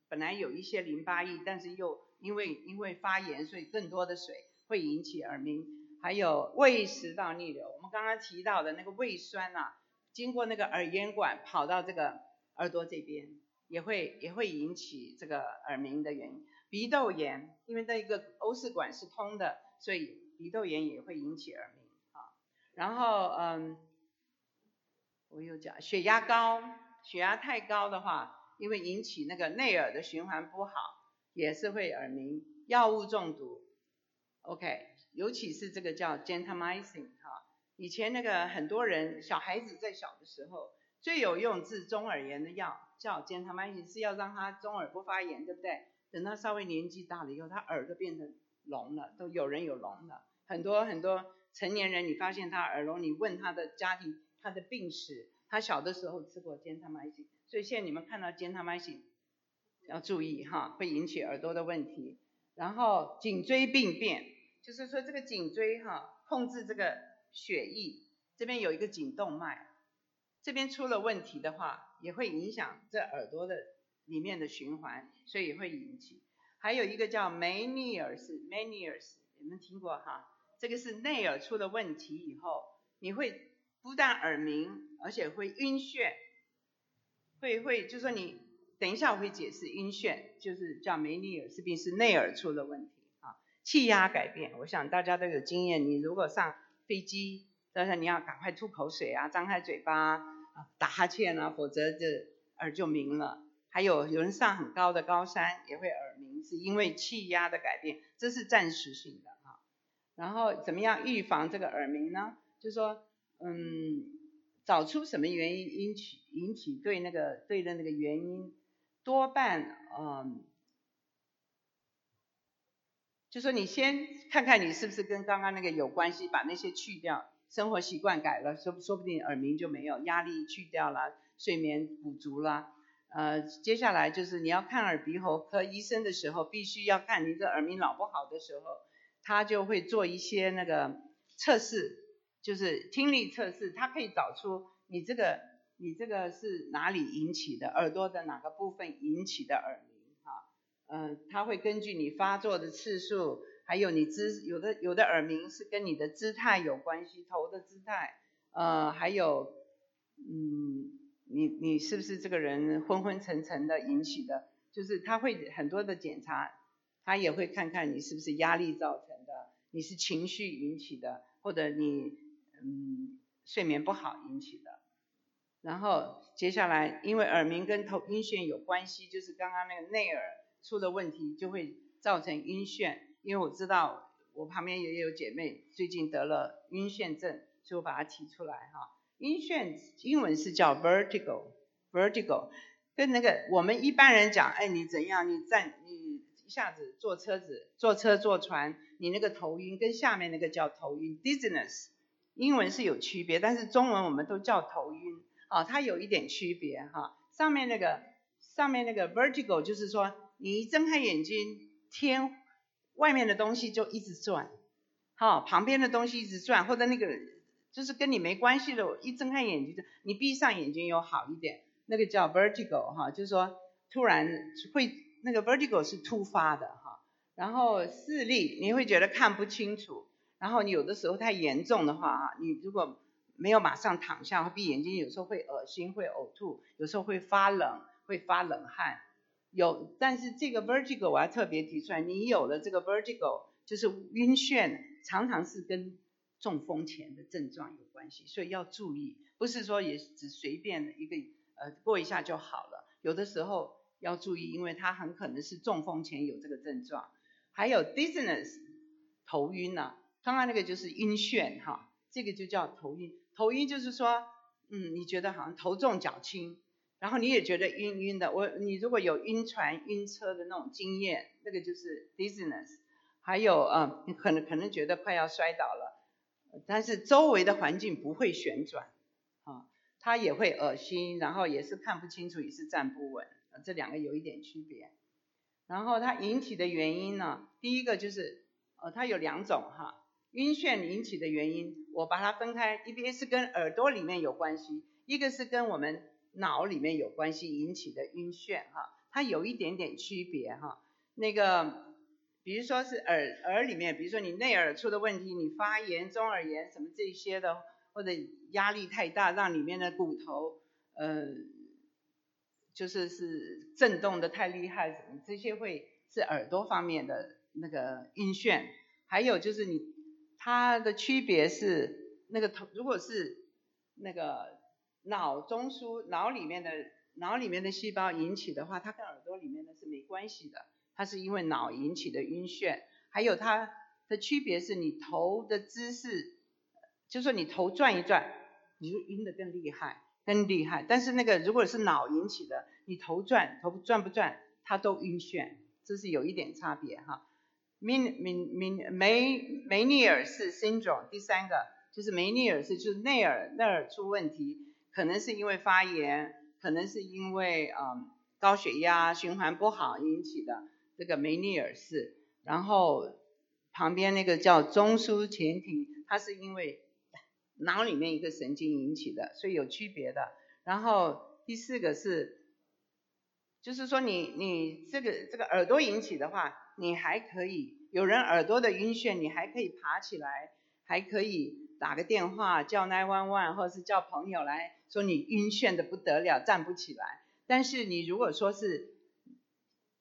[0.07, 4.35] 本来有一些淋巴液，但是又因为因为发炎，所以更多的水
[4.67, 5.65] 会引起耳鸣。
[6.01, 9.75] 还有胃食道逆流，我们刚刚提到的那个胃酸啊，
[10.15, 12.21] 经过那个耳咽管跑到这个
[12.55, 13.27] 耳朵这边，
[13.67, 16.47] 也会也会引起这个耳鸣的原因。
[16.69, 22.31] 鼻窦炎，因为那个欧式管是通的，所以鼻窦炎也会引起耳鸣啊。
[22.75, 23.77] 然后嗯，
[25.27, 26.63] 我又讲血压高，
[27.03, 30.71] 血压太高的话，因为引起那个内耳的循环不好，
[31.33, 32.41] 也是会耳鸣。
[32.67, 33.61] 药物中毒
[34.43, 37.34] ，OK，尤其是这个叫 gentamicin 哈，
[37.77, 40.71] 以前那个很多人小孩子在小的时候
[41.01, 45.81] 最有用治中耳炎的药叫 gentamicin，是要让他中耳不发炎，对不对？
[46.11, 50.23] 等他稍微年纪大了以后，他耳朵变成聋了，都有人有聋了。
[50.47, 59.03] 很多很多成年人，你发现他耳聋，你问他的家庭、他的病史，他小的时候吃过尖他麦辛，所以现在你们看到尖他麦辛
[59.89, 62.17] 要注意哈，会引起耳朵的问题。
[62.55, 64.23] 然后颈椎病变，
[64.61, 66.97] 就是说这个颈椎哈控制这个
[67.35, 68.01] 血液，
[68.35, 69.67] 这边有一个颈动脉，
[70.41, 73.55] 这边出了问题的话，也会影响这耳朵的。
[74.07, 76.21] 里面的循环，所以会引起。
[76.59, 80.29] 还有一个叫梅尼尔斯 （Meniere's），你们听过哈？
[80.59, 82.61] 这个是内耳出了问题以后，
[82.99, 83.49] 你会
[83.81, 86.13] 不但耳鸣，而且会晕眩，
[87.41, 88.39] 会会就说你
[88.77, 93.33] 等一下我会解释晕眩，就是叫梅尼尔斯病是内耳出了问题啊。
[93.63, 96.55] 气压改变，我想大家都有经验，你如果上
[96.87, 100.21] 飞机，但是你要赶快吐口水啊，张开嘴巴啊，
[100.77, 102.05] 打哈欠啊，否则这
[102.57, 103.41] 耳就鸣了。
[103.69, 109.59] 还有有人上很高的高山也会耳鸣，是因为气压的改变，这是暂时性的哈。
[110.15, 112.37] 然后怎么样预防这个耳鸣呢？
[112.59, 113.05] 就说，
[113.39, 114.05] 嗯，
[114.63, 118.55] 找出什么原因引起引起对那个对的那个原因，
[119.03, 120.43] 多半嗯，
[123.35, 132.69] 就说你先看看你是不是跟刚刚那个有关系，把那些去掉，生活习惯改了，说说不定耳鸣就没有，压力去掉了，睡眠补足了。
[133.09, 138.63] 呃，接下来就是你要看耳鼻喉科医生的时候，必须要看你这耳鸣老不好的时候，
[139.21, 140.95] 他就会做一些那个
[141.35, 141.93] 测试，
[142.41, 145.41] 就是听力测试，他可以找出你这个
[145.75, 149.81] 你这个是哪里引起的，耳朵的哪个部分引起的耳
[150.87, 158.13] 嗯，他会根据你发作的次数，还有你姿有的有的耳鸣是跟你的姿态有关系，头的姿态，
[158.51, 159.53] 呃，还有，
[160.17, 160.99] 嗯。
[161.27, 164.47] 你你是不是这个人昏昏沉沉的引起的？
[164.71, 166.51] 就是他会很多的检查，
[167.03, 169.33] 他也会看看你是不是压力造成的，
[169.71, 172.11] 你是情绪引起的，或者你
[172.61, 174.79] 嗯睡眠不好引起的。
[175.63, 180.21] 然后接下来，因为耳鸣跟头晕眩有关系，就是刚刚那个内耳
[180.67, 182.97] 出了问题，就会造成晕眩。
[183.21, 188.89] 因为我知道我旁边也有姐妹最近得了晕眩症，所以我把它提出来哈。
[189.19, 192.49] 晕眩英文是叫 vertigo，vertigo，
[192.95, 195.29] 跟那个我们一般人讲，哎，你怎样？
[195.29, 201.87] 你站，你一下子坐车子，坐车坐船，你那个头晕，跟下面那个叫头晕 dizziness，
[202.33, 207.15] 英文是有区别，但是中文我们都叫头晕，啊，它有一点区别哈。
[207.31, 208.01] 上面那个
[208.39, 212.35] 上面那个 vertigo 就是说，你一睁开眼睛，天
[212.95, 214.49] 外面的东西就一直转，
[215.15, 217.07] 好，旁边的东西一直转，或者那个。
[217.71, 223.53] 就是跟你没关系的，一睁开眼睛，你闭上眼睛有好一点，那个叫 vertigo 哈，就是说
[223.91, 224.25] 突然
[224.73, 224.89] 会
[225.23, 227.03] 那个 vertigo 是突发的哈，
[227.35, 230.07] 然后视力你会觉得看不清楚，
[230.39, 232.97] 然后你有的时候太严重的话哈，你如果
[233.35, 239.01] 没有马上躺下闭眼睛，有时候会恶心会呕吐，有时候会发冷会发冷汗，
[239.55, 245.97] 有但是这个 vertigo 我要特别提出来，你有了这个 vertigo 就是晕眩，常常是跟
[246.39, 251.15] 中风前的症状有关系，所以要注意，不是说也只随便一个
[251.55, 257.07] 呃过一下就好了，有的时候要注意，因为它很可能是中风前有这个症状。
[257.53, 258.49] 还有 dizziness
[259.25, 263.13] 头晕呐，刚刚那个就是晕眩哈，这个就叫头晕。
[263.33, 264.25] 头晕就是说，
[264.69, 266.57] 嗯，你觉得好像头重脚轻，
[266.99, 268.31] 然后你也觉得晕晕的。
[268.31, 272.79] 我你如果有晕船晕车的那种经验，那个就是 dizziness。
[273.21, 275.93] 还有呃，你可能可能觉得快要摔倒了。
[276.67, 278.87] 但是周围的环境不会旋转，
[279.43, 279.65] 啊，
[279.99, 283.27] 他也会恶心，然后也是看不清楚，也是站不稳，
[283.65, 284.91] 这两个有一点区别。
[285.67, 288.45] 然后它引起的原因呢，第一个就是，
[288.77, 296.03] 呃，它有两种哈，晕眩引起的原因，我把它分开，一边是跟耳朵里面有关系，一个是跟我们
[296.35, 300.81] 脑里面有关系引起的晕眩哈，它有一点点区别哈。
[301.15, 301.95] 那个，
[302.43, 307.57] 比如说是耳耳里面，比如说你内耳出的问题，你发炎、中耳炎什么这些的，
[307.93, 308.11] 或者
[308.51, 310.59] 压力太大，让里面的骨头，
[310.93, 311.25] 呃，
[312.73, 318.65] 就是是震动的太厉害，什么这些会是耳朵方面的那个晕眩。
[319.07, 319.81] 还有就是你
[320.37, 323.45] 它的区别是那个头，如果是
[323.95, 324.54] 那个
[325.05, 326.71] 脑中枢脑里面的
[327.15, 330.59] 脑里面的细胞引起的话，它跟耳朵里面的是没关系的。
[330.95, 332.79] 它是因为脑引起的晕眩，
[333.09, 333.69] 还有它
[334.07, 336.37] 的区别是你头的姿势，
[337.09, 338.31] 就说你头转一转，
[338.77, 340.85] 你就晕得更厉害，更厉害。
[340.87, 347.27] 但是那个如果是脑引起的，你头转头转不转，它都晕眩，这是有一点差别哈。
[347.79, 360.63] 梅梅梅梅梅尼尔氏 syndrome 第三个就是梅尼尔氏，就是内耳内耳出问题，可能是因为发炎，可能是因为嗯高血压循环不好引起的。
[360.97, 363.03] 这个梅尼尔氏，然后
[363.73, 366.79] 旁边那个叫中枢前庭，它是因为
[367.57, 370.21] 脑里面一个神经引起的，所以有区别的。
[370.63, 372.45] 然后第四个是，
[373.61, 380.29] 就是说你你这个这个耳朵引起的话，你还可以有人耳朵的晕眩，你还可以爬起来，
[380.85, 387.05] 还可以打个电话叫 nine one one，或者是叫朋友来说你晕眩的不得了，站不起来。
[387.47, 388.95] 但是你如果说是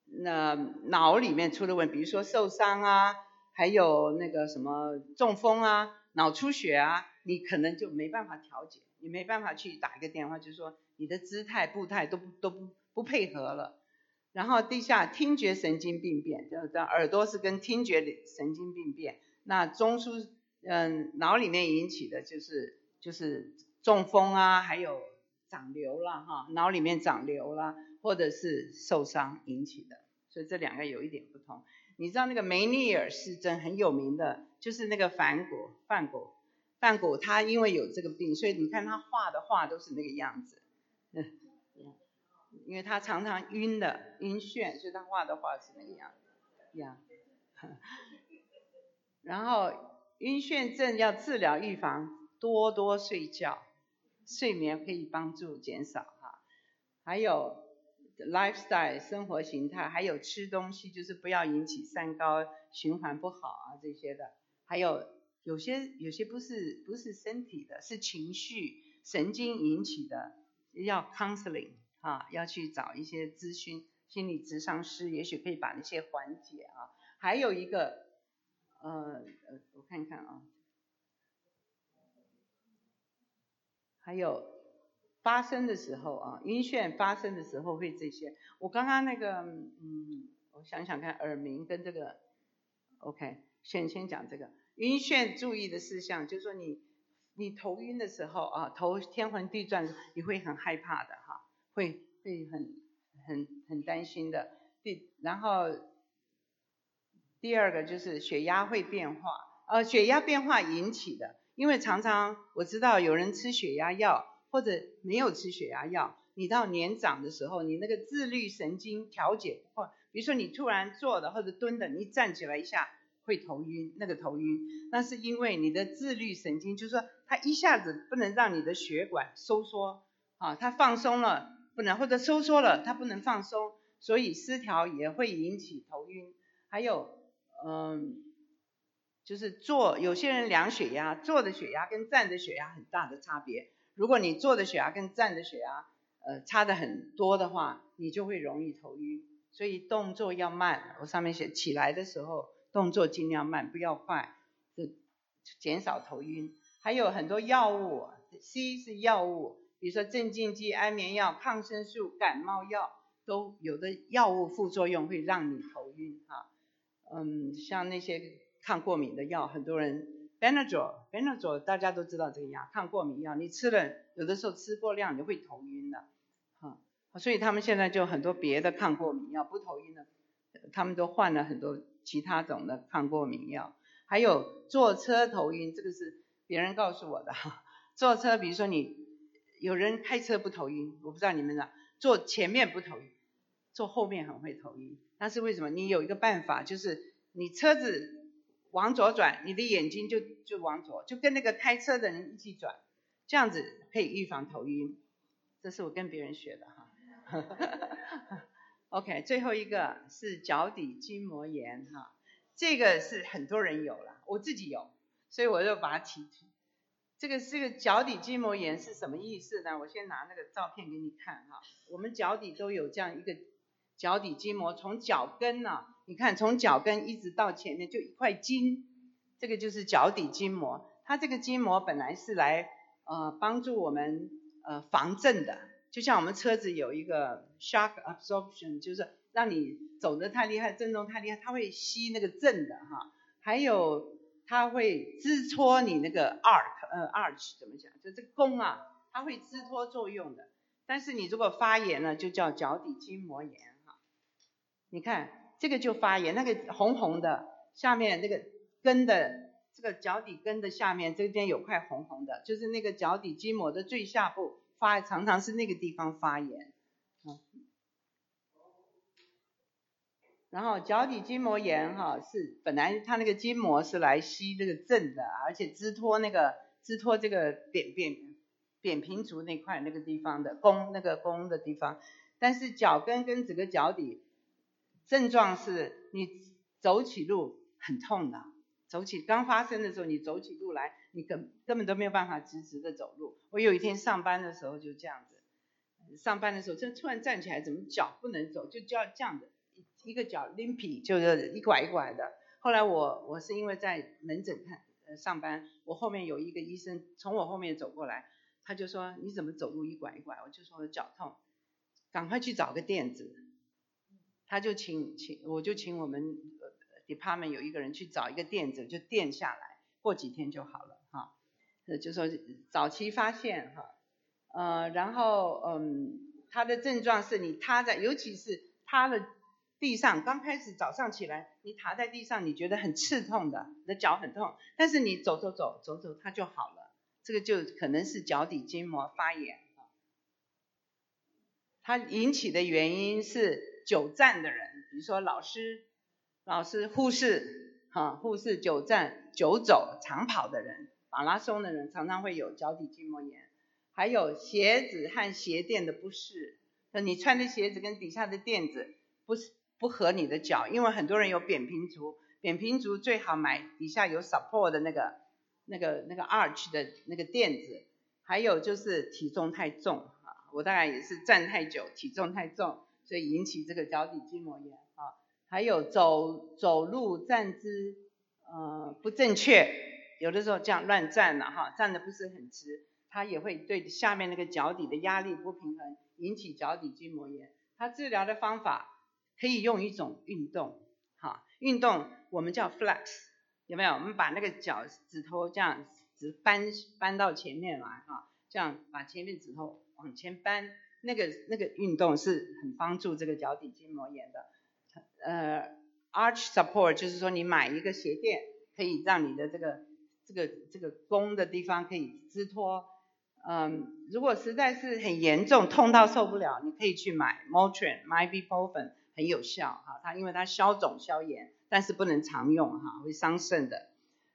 [0.06, 0.54] 那
[0.84, 3.14] 脑里面出了问，比如说受伤啊，
[3.52, 13.80] 还有那个什么中风啊、脑出血啊，你可能就没办法调节，你没办法去打一个电话，就是说你的姿态、步态都不都不不配合了。
[14.32, 19.20] 然后地下听觉神经病变，就是耳朵是跟听觉神经病变。
[19.44, 20.28] 那中枢
[20.66, 23.52] 嗯脑里面引起的就是就是
[23.82, 25.00] 中风啊，还有
[25.48, 29.96] 长瘤了哈，脑里面长瘤了，或者是受伤引起的。
[30.30, 31.62] 所以这两个有一点不同。
[31.96, 36.30] 你知道那个梅尼尔氏症很有名的，就是那个梵谷，梵谷，
[36.80, 40.60] 梵谷他因为有这个病，所以你看他画的画都是那个样子。
[41.12, 41.94] 嗯，
[42.66, 46.78] 因为他常常晕的，晕眩，所以他画的画是那个样子。
[46.78, 46.96] 呀，
[49.22, 49.72] 然后
[50.24, 52.08] 晕眩症要治疗预防，
[52.40, 53.62] 多多睡觉，
[54.26, 56.40] 睡眠可以帮助减少哈。
[57.04, 57.62] 还有。
[58.16, 64.30] lifestyle 生活形态，还有吃东西，就是不要引起三高，循环不好啊这些的。
[64.66, 65.04] 还有
[65.42, 70.32] 有些有些不是不是身体的，是情绪神经引起的，
[70.84, 71.72] 要 counseling
[72.02, 76.94] 啊，要去找一些咨询心理咨商师，也许可以把那些缓解啊。
[77.18, 78.03] 还有一个
[78.84, 80.42] 呃呃，我看看啊，
[84.00, 84.52] 还有。
[85.24, 88.36] 发生的时候啊，晕眩发生的时候会这些。
[88.58, 92.14] 我刚刚那个，嗯，我想想看，耳鸣跟这个
[92.98, 96.78] ，OK，先先讲这个晕眩注意的事项，就是说你
[97.36, 101.40] 你头晕的时候啊，头天昏地转，你会很害怕的哈，
[101.72, 102.68] 会会很
[103.26, 104.50] 很很担心的。
[104.82, 105.70] 第然后
[107.44, 109.30] 第二个就是血压会变化，
[109.68, 114.24] 呃，血压变化引起的，因为常常我知道有人吃血压药。
[114.48, 114.70] 或者
[115.02, 122.88] 没有吃血压药，你到年长的时候，你那个自律神经调节或比如说你突然坐的或者蹲的，你站起来一下
[123.24, 124.60] 会头晕，那个头晕，
[124.90, 130.04] 那是因为你的自律神经，就是说它一下子不能让你的血管收缩
[130.38, 136.32] 啊，它放松了不能，或者收缩了它不能放松，所以失调也会引起头晕。
[136.68, 137.18] 还有
[137.66, 138.22] 嗯，
[139.24, 143.70] 就是坐，有些人量血压，坐的血压跟站的血压很大的差别。
[143.94, 145.86] 如果你坐的血压跟站的血压，
[146.26, 149.22] 呃，差的很多的话，你就会容易头晕。
[149.50, 154.34] 所以动作要慢，我上面写起来的时候动作尽量慢，不要快，
[154.76, 154.82] 就
[155.60, 156.54] 减少头晕。
[156.82, 158.08] 还有很多药物
[158.40, 162.90] ，C 是药物，比如说镇静剂、安眠药、抗生素、感冒药，
[163.24, 166.50] 都有的药物副作用会让你头晕哈。
[167.14, 168.20] 嗯，像那些
[168.62, 170.08] 抗过敏的药，很多人。
[170.40, 176.04] Benadryl，Benadryl 大家都知道这个药，抗过敏药，你吃了有的时候吃过量你会头晕的，
[176.60, 176.78] 哈，
[177.18, 180.04] 所以他们现在就很多别的抗过敏药不头晕的，
[180.70, 183.74] 他们都换了很多其他种的抗过敏药，
[184.04, 187.62] 还有坐车头晕，这个是别人告诉我的哈，
[187.94, 188.98] 坐车比如说你
[189.62, 193.10] 有人开车不头晕，我不知道你们的，坐前面不头晕，
[193.72, 195.70] 坐后面很会头晕，那是为什么？
[195.70, 198.20] 你有一个办法就是你车子。
[198.74, 202.74] 往左转，你的眼睛就就往左，就跟那个开车的人一起转，
[203.28, 205.00] 这样子可以预防头晕。
[205.62, 206.90] 这是我跟别人学的哈。
[208.88, 212.12] OK，最后一个是脚底筋膜炎哈，
[212.56, 214.90] 这个是很多人有了，我自己有，
[215.30, 216.50] 所以我就把它提提。
[217.16, 219.78] 这个这个脚底筋膜炎是什么意思呢？
[219.78, 221.60] 我先拿那个照片给你看哈。
[221.90, 223.36] 我们脚底都有这样一个
[223.96, 228.84] 脚底筋膜，从脚跟呢，你看从脚跟一直到前面就一块筋，
[229.38, 230.90] 这个就是脚底筋膜。
[231.04, 232.68] 它这个筋膜本来是来
[233.04, 234.30] 呃帮助我们
[234.62, 235.58] 呃防震的，
[235.90, 243.12] 就像我们车子有一个 shock absorption，就是让你走得太厉害，震动太厉害，它会吸那个震的哈。
[243.40, 244.16] 还有
[244.46, 247.92] 它会支托你那个 arc，呃 arch 怎么讲？
[248.02, 248.80] 就这个弓啊，
[249.12, 250.48] 它会支托作用的。
[250.86, 253.73] 但是你如果发炎了，就叫脚底筋膜炎。
[254.94, 257.44] 你看这个就发炎，那个红红的，
[257.74, 258.40] 下面那个
[258.80, 266.72] 根的这个脚底根的下面这边有块红红的，就是那个脚底筋膜的最下部发，常常是那个地方发炎。
[270.50, 276.54] 然后脚底筋膜炎哈是本来它那个筋膜是来吸这个震的，而且支托那个
[276.84, 278.16] 支托这个扁扁
[278.80, 281.98] 扁平足那块那个地方的弓那个弓的地方，
[282.38, 284.22] 但是脚跟跟整个脚底
[285.06, 286.28] 症状是你
[286.80, 288.42] 走起路很痛的，
[288.86, 293.38] 走起刚发生的时候你走起路来你根根本都没有办法直直的走路。
[293.50, 299.48] 我有一天上班的时候就这样子，上班的时候就突然站起来，怎么脚不能走，就叫这样的。
[300.04, 302.32] 一个脚 limpy 就是一拐一拐的。
[302.60, 308.26] 后来我我是因为在门诊看呃上班，我后面有一个医生从我后面走过来，
[308.64, 310.36] 他就说你怎么走路一拐一拐？
[310.44, 311.34] 我就说脚痛，
[312.12, 313.34] 赶快去找个垫子。
[314.46, 316.38] 他就请请我就请我们
[317.06, 321.32] department 有一个人去找一个垫子，就垫下来，过几天就好了哈。
[321.86, 322.24] 呃就说
[322.70, 323.94] 早期发现哈，
[324.54, 326.18] 呃然后嗯
[326.50, 329.26] 他的症状是你趴在，尤其是趴了。
[329.80, 336.90] 地上刚开始早上起来，你躺在地上，你觉得很刺痛的，你的脚很痛，但是你走走走走走，它就好了。
[337.22, 339.58] 这个就可能是脚底筋膜发炎
[341.82, 345.84] 它引起的原因是久站的人，比如说老师、
[346.44, 353.42] 老师、护士，哈，护士久站、久走、长跑的人，马拉松的人常常会有脚底筋膜炎。
[353.92, 356.58] 还有鞋子和鞋垫的不适，
[356.92, 358.94] 那你穿的鞋子跟底下的垫子
[359.26, 359.52] 不是。
[359.76, 365.16] 不合你的脚，因为很多人有扁平足，扁平足最好买底下有 support 的那个、
[365.66, 367.84] 那个、那个 arch 的那个垫子。
[368.22, 375.02] 还有就是体重太重啊，我大概也是站太久，体重太重，所以引起这个脚底筋膜炎啊。
[375.48, 377.94] 还有走走路站姿
[378.46, 379.72] 呃不正确，
[380.20, 387.52] 有的时候这样乱站了哈，站的不是很直，它也会对下面那个脚底的压力不平衡，引起脚底筋膜炎。
[387.76, 388.90] 它治疗的方法。
[389.36, 390.80] 可以用一种运动，
[391.16, 393.00] 哈，运动我们叫 flex，
[393.66, 393.94] 有没有？
[393.94, 395.84] 我们把那个脚趾头这样
[396.16, 396.66] 直搬
[397.00, 400.70] 搬到前面来，哈，这样把前面指头往前搬，
[401.04, 404.46] 那个那个运动是很帮助这个脚底筋膜炎的。
[405.24, 405.76] 呃
[406.12, 408.42] ，arch support 就是说你买一个鞋垫，
[408.76, 409.80] 可以让你的这个
[410.24, 412.84] 这个这个弓的地方可以支托。
[413.46, 418.92] 嗯，如果实在是很严重，痛到受不了，你可以去买 Motrin、Ibuprofen。
[419.16, 423.86] 很有效哈，它因为它消肿消炎，但是不能常用哈，会伤肾的。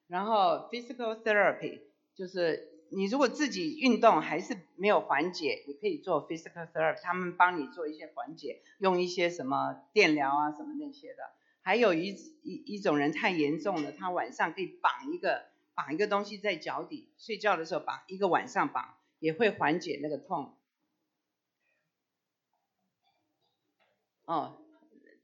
[0.08, 1.82] 然后 physical therapy
[2.16, 11.24] 就是你如果自己运动还是没有缓解，你可以做 physical therapy，他们帮你做一些缓解，用一些什么电疗啊什么那些的。
[11.62, 12.10] 还有一
[12.44, 15.46] 一一种人太严重了，他晚上可以绑一个
[15.76, 20.58] 绑一个东西在脚底，睡觉的时候绑一个晚上绑，也会缓解那个痛。
[24.26, 24.58] 哦。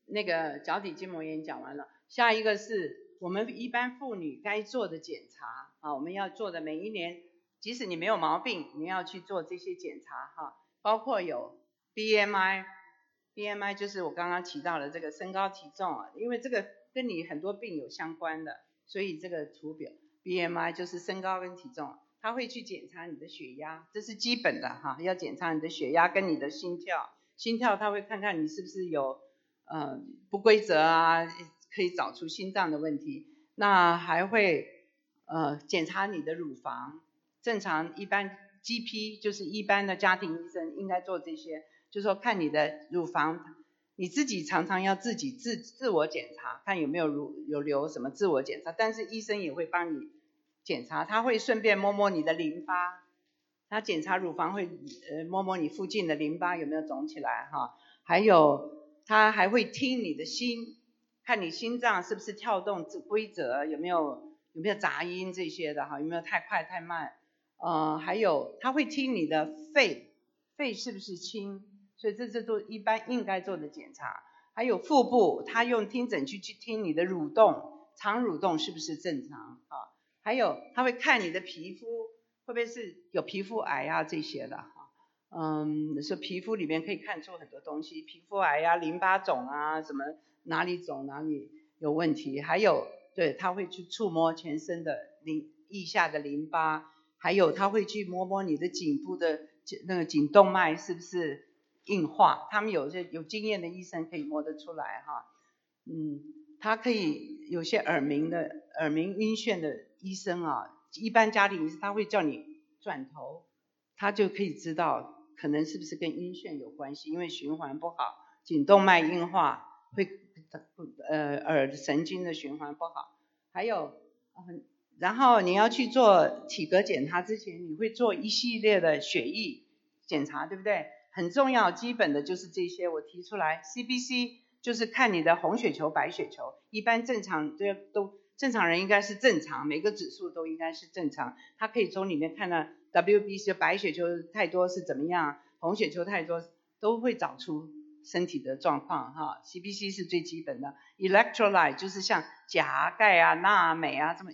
[0.07, 5.47] 那个脚底筋膜炎讲完了，下一个是我们一般妇女该做的检查
[5.79, 7.23] 啊，我们要做的每一年，
[7.65, 11.57] 即使你没有毛病，你要去做这些检查哈，包括有
[11.95, 18.55] BMI，BMI 就是我刚刚提到的这个身高体重啊，因为这个跟你很多病有相关的，
[18.85, 19.91] 所以这个图表
[20.23, 29.19] BMI 就是身高跟体重，他会去检查你的血压，这是基本的哈，要检查你的血压跟你的心跳，心跳他会看看你是不是有。
[29.67, 31.25] 呃，不规则啊，
[31.73, 33.25] 可以找出心脏的问题。
[33.55, 34.67] 那还会
[35.25, 37.01] 呃检查你的乳房，
[37.45, 43.39] 正常一般 GP 就是一般的家庭医生应该做这些，就说看你的乳房，
[43.95, 48.71] 你自己常常要自己自自我检查，看有没有乳有瘤什么自我检查。
[48.71, 50.09] 但是医生也会帮你
[50.63, 52.73] 检查，他会顺便摸摸你的淋巴，
[53.69, 58.71] 他检查乳房会呃摸摸你附近的淋巴有没有肿起来哈，还有
[59.05, 60.77] 他还会听你的心，
[61.23, 67.11] 看你心脏是不是跳动规则，有没有有没有杂音这些的哈，有没有太快太慢，
[67.57, 70.13] 呃还有他会听你的肺，
[70.55, 71.63] 肺是不是轻，
[71.97, 74.21] 所以这这都一般应该做的检查。
[74.53, 79.75] 还有腹部，他用听诊器去听你的蠕动，肠蠕动是不是正常啊？
[80.21, 81.85] 还有他会看你的皮肤，
[82.45, 84.71] 会不会是有皮肤癌啊这些的哈？
[85.37, 90.05] 嗯，说皮肤里面可以看出很多东西，皮肤癌呀、淋巴肿啊，什么
[90.43, 92.39] 哪里肿哪里有问题？
[92.39, 96.89] 还有，对他会去触摸全身的淋腋下的淋巴，
[97.25, 99.47] 还有他会去摸摸你的颈部的
[99.87, 101.49] 那个颈动脉是不是？
[101.85, 105.25] 硬化，他们有些有经验的医生可以摸得出来哈，
[105.85, 106.19] 嗯，
[106.59, 108.49] 他可以有些耳鸣的
[108.79, 110.67] 耳鸣晕眩的医生啊，
[110.99, 112.43] 一般家庭医生他会叫你
[112.79, 113.45] 转头，
[113.97, 120.09] 他就可以知道可能是不是跟晕眩有关系，因为循环不好，颈动脉硬化会
[121.07, 123.15] 呃耳神经的循环不好，
[123.51, 123.93] 还有
[124.49, 124.63] 嗯，
[124.99, 129.63] 然后你要去做体格检查之前，你会做一系列的血液
[130.05, 130.87] 检查，对不对？
[131.11, 133.61] 很重要，基本的就是这些，我提出来。
[133.63, 141.37] CBC 就是看你的红血球、白血球，一般正常都都正常人应该是正常，每个指数都应该是正常。
[141.57, 144.03] 它可以从里面看到 WBC 白血球
[144.33, 146.43] 太多是怎么样，红血球太多
[146.79, 147.69] 都会找出
[148.03, 149.41] 身体的状况哈。
[149.45, 154.31] CBC 是最基本的，Electrolyte 就是像钾、钙啊、钠、镁啊这么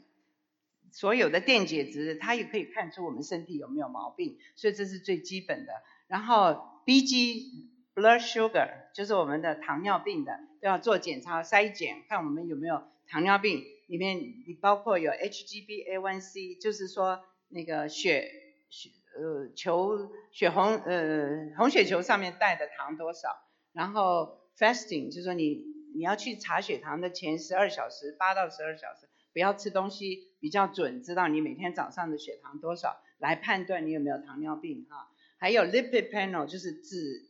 [0.91, 5.71] 所有的电解质，它也可以看出我们身体有没有毛病，所以这是最基本的。
[6.07, 13.63] 然后 B G blood sugar 就是我们的糖尿病的都要做检查筛检，看我们有没有糖尿病。
[13.87, 18.31] 里面你包括有 H G B A 1 C，就是说那个血
[18.69, 23.29] 血呃球血红呃红血球上面带的糖多少。
[23.73, 25.63] 然后 fasting 就是说你
[25.93, 35.09] 你要去查血糖的前十二小时，八到十二小时不要吃东西，比较准知道你每天早上的血糖多少，来判断你有没有糖尿病哈。
[35.37, 37.25] 还有 lipid panel 就是脂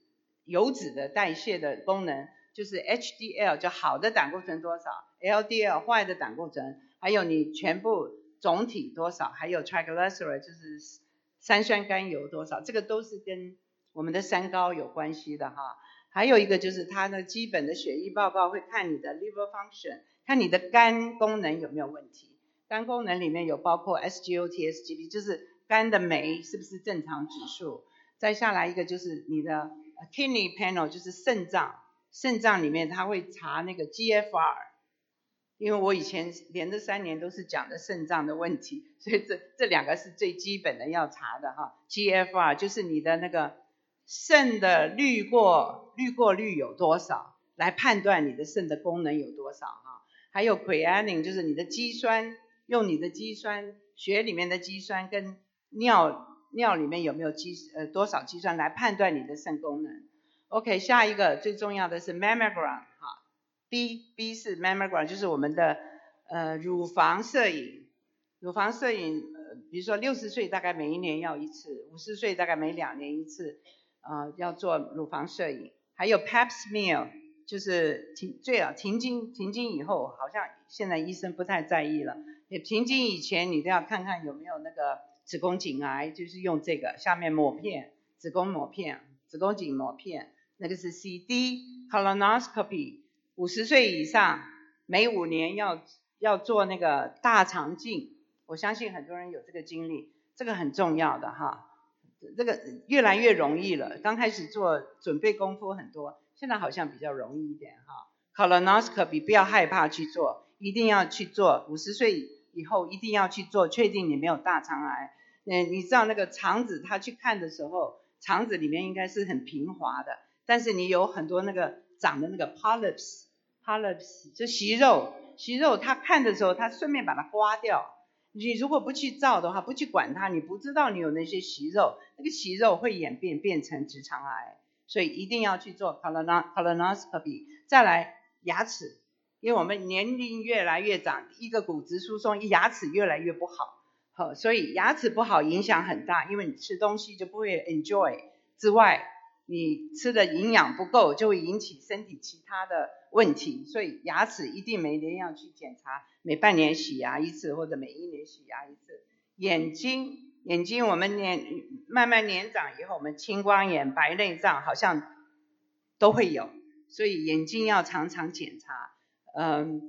[0.46, 4.84] 油脂的代谢的功能，就是 HDL 就好的胆固醇多少
[5.22, 8.10] ，LDL 坏的胆固醇，还有你全部
[8.40, 10.80] 总体多少，还有 triglyceride 就是
[11.40, 13.56] 三酸甘油多少，这个都是跟
[13.94, 15.56] 我们的三高有关系的哈。
[16.10, 20.02] 还有一个就是它的基本的血液报告会看你的 liver function，
[20.32, 22.32] 看你的肝功能有没有问题，
[22.70, 27.84] 肝功能里面有包括 SGOT、SGP，就是肝的酶是不是正常指数。
[28.18, 29.70] 再下来一个就是你的
[30.14, 31.76] kidney panel，就是肾脏，
[32.14, 34.56] 肾脏里面它会查那个 GFR，
[35.58, 41.76] 因为我以前连着三年都是讲的肾脏的问题，所以这这两个是最基本的要查的哈。
[41.90, 43.58] GFR 就是你的那个
[44.06, 49.91] 肾的滤过滤过率有多少，来判断你的肾的功能有多少哈。
[50.32, 52.36] 还有 Creining 就是你的肌酸，
[52.66, 55.38] 用你的肌酸，血里面的肌酸跟
[55.70, 56.28] 尿。
[56.54, 60.04] 尿里面有没有肌呃多少肌酸来判断你的肾功能
[60.50, 63.24] ？OK，下一个最重要的是 mammogram 哈
[63.70, 65.78] ，B B 是 mammogram 就是我们的
[66.30, 67.88] 呃乳房摄影，
[68.40, 73.62] 乳房摄影呃比如说六十岁大概每一年要一次，五十岁大概每两年一次，
[74.02, 77.08] 呃要做乳房摄影，还有 Pap smear
[77.52, 82.16] 就是停最好停经停经以后好像现在医生不太在意了，
[82.48, 85.12] 也停经以前你都要看看有没有那个。
[85.24, 93.02] 子宫颈癌就是用这个，下面抹片，子宫抹片，子宫颈抹片，那个是 C D colonoscopy，
[93.36, 94.42] 五十岁以上
[94.88, 95.84] 每五年要
[96.18, 98.18] 要做那个大肠镜，
[98.48, 101.70] 我相信很多人有这个经历，这个很重要的哈，
[102.36, 115.14] 这个越来越容易了，刚开始做准备功夫很多，现在好像比较容易一点哈，colonoscopy 不要害怕去做，一定要去做，五十岁以后一定要去做，确定你没有大肠癌。
[115.46, 127.86] 嗯，你知道那个肠子，他去看的时候，肠子里面应该是很平滑的，但是你有很多那个长的那个 polyps，polyps 就息肉，息肉他看的时候，他顺便把它刮掉。
[128.32, 134.58] 你如果不去照的话，不去管它，你不知道你有那些息肉，那个息肉会演变变成直肠癌，
[134.92, 137.46] 所以一定要去做 colonoscopy。
[137.66, 139.00] 再来牙齿，
[139.40, 143.54] 因为我们年龄越来越长，一个骨质疏松，牙齿越来越不好。
[144.12, 148.20] 好，所以牙齿不好影响很大，因为你吃东西就不会 enjoy。
[148.58, 149.08] 之外，
[149.46, 153.64] 你吃的营养不够，就会引起身体其他的问题。
[153.66, 159.06] 所以牙齿一定每年要去检查，每半年洗牙一次或者每一年洗牙一次。
[159.38, 161.46] 眼睛眼睛我们年
[161.88, 165.04] 慢慢年长以后，我们青光眼、白内障好像
[166.00, 166.50] 都会有，
[166.90, 168.92] 所以眼睛要常常检查。
[169.40, 169.82] 嗯，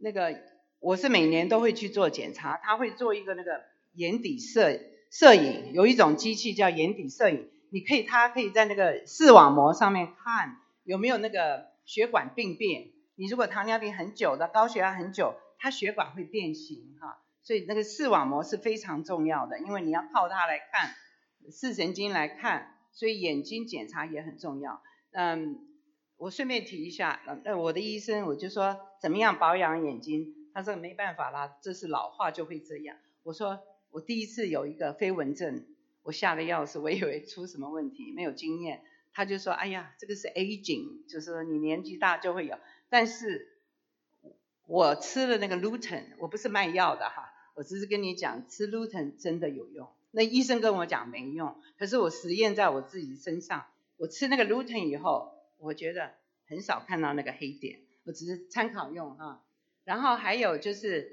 [0.00, 0.40] 那个
[0.80, 3.62] 我是每年都会去做检查，他会做一个那个
[3.94, 4.78] 眼底摄
[5.10, 12.88] 摄影，有一种机器叫眼底摄影，你可以他可以在那个视网膜上面看有没有那个血管病变。
[13.14, 17.21] 你如果糖尿病很久的，高血压很久，它血管会变形哈。
[17.42, 20.94] 所以那个视网膜是非常重要的，因为你要靠它来看
[21.50, 24.82] 视神经来看，所以眼睛检查也很重要。
[25.12, 25.58] 嗯，
[26.16, 32.96] 我顺便提一下，那我的医生我就说怎么样保养眼睛，他说没办法啦，这是老化就会这样。
[33.24, 33.60] 我说
[33.90, 35.66] 我第一次有一个飞蚊症，
[36.02, 38.82] 我吓得要死，我以为出什么问题，没有经验。
[39.14, 42.58] 他就说，哎呀，这个是 aging，就是你年纪大就会有。
[42.88, 43.58] 但是
[44.66, 47.30] 我吃了那个 Lutein，我不是卖药的哈。
[47.54, 49.92] 我只是跟你讲，吃 LUTEN 真的有用。
[50.10, 53.66] 那医生跟我讲没用，可是我实验在我自己身上，
[53.96, 56.12] 我吃那个 LUTEN 以后，我觉得
[56.46, 57.80] 很少看到那个黑点。
[58.04, 59.44] 我只是参考用哈。
[59.84, 61.10] 然后还有就是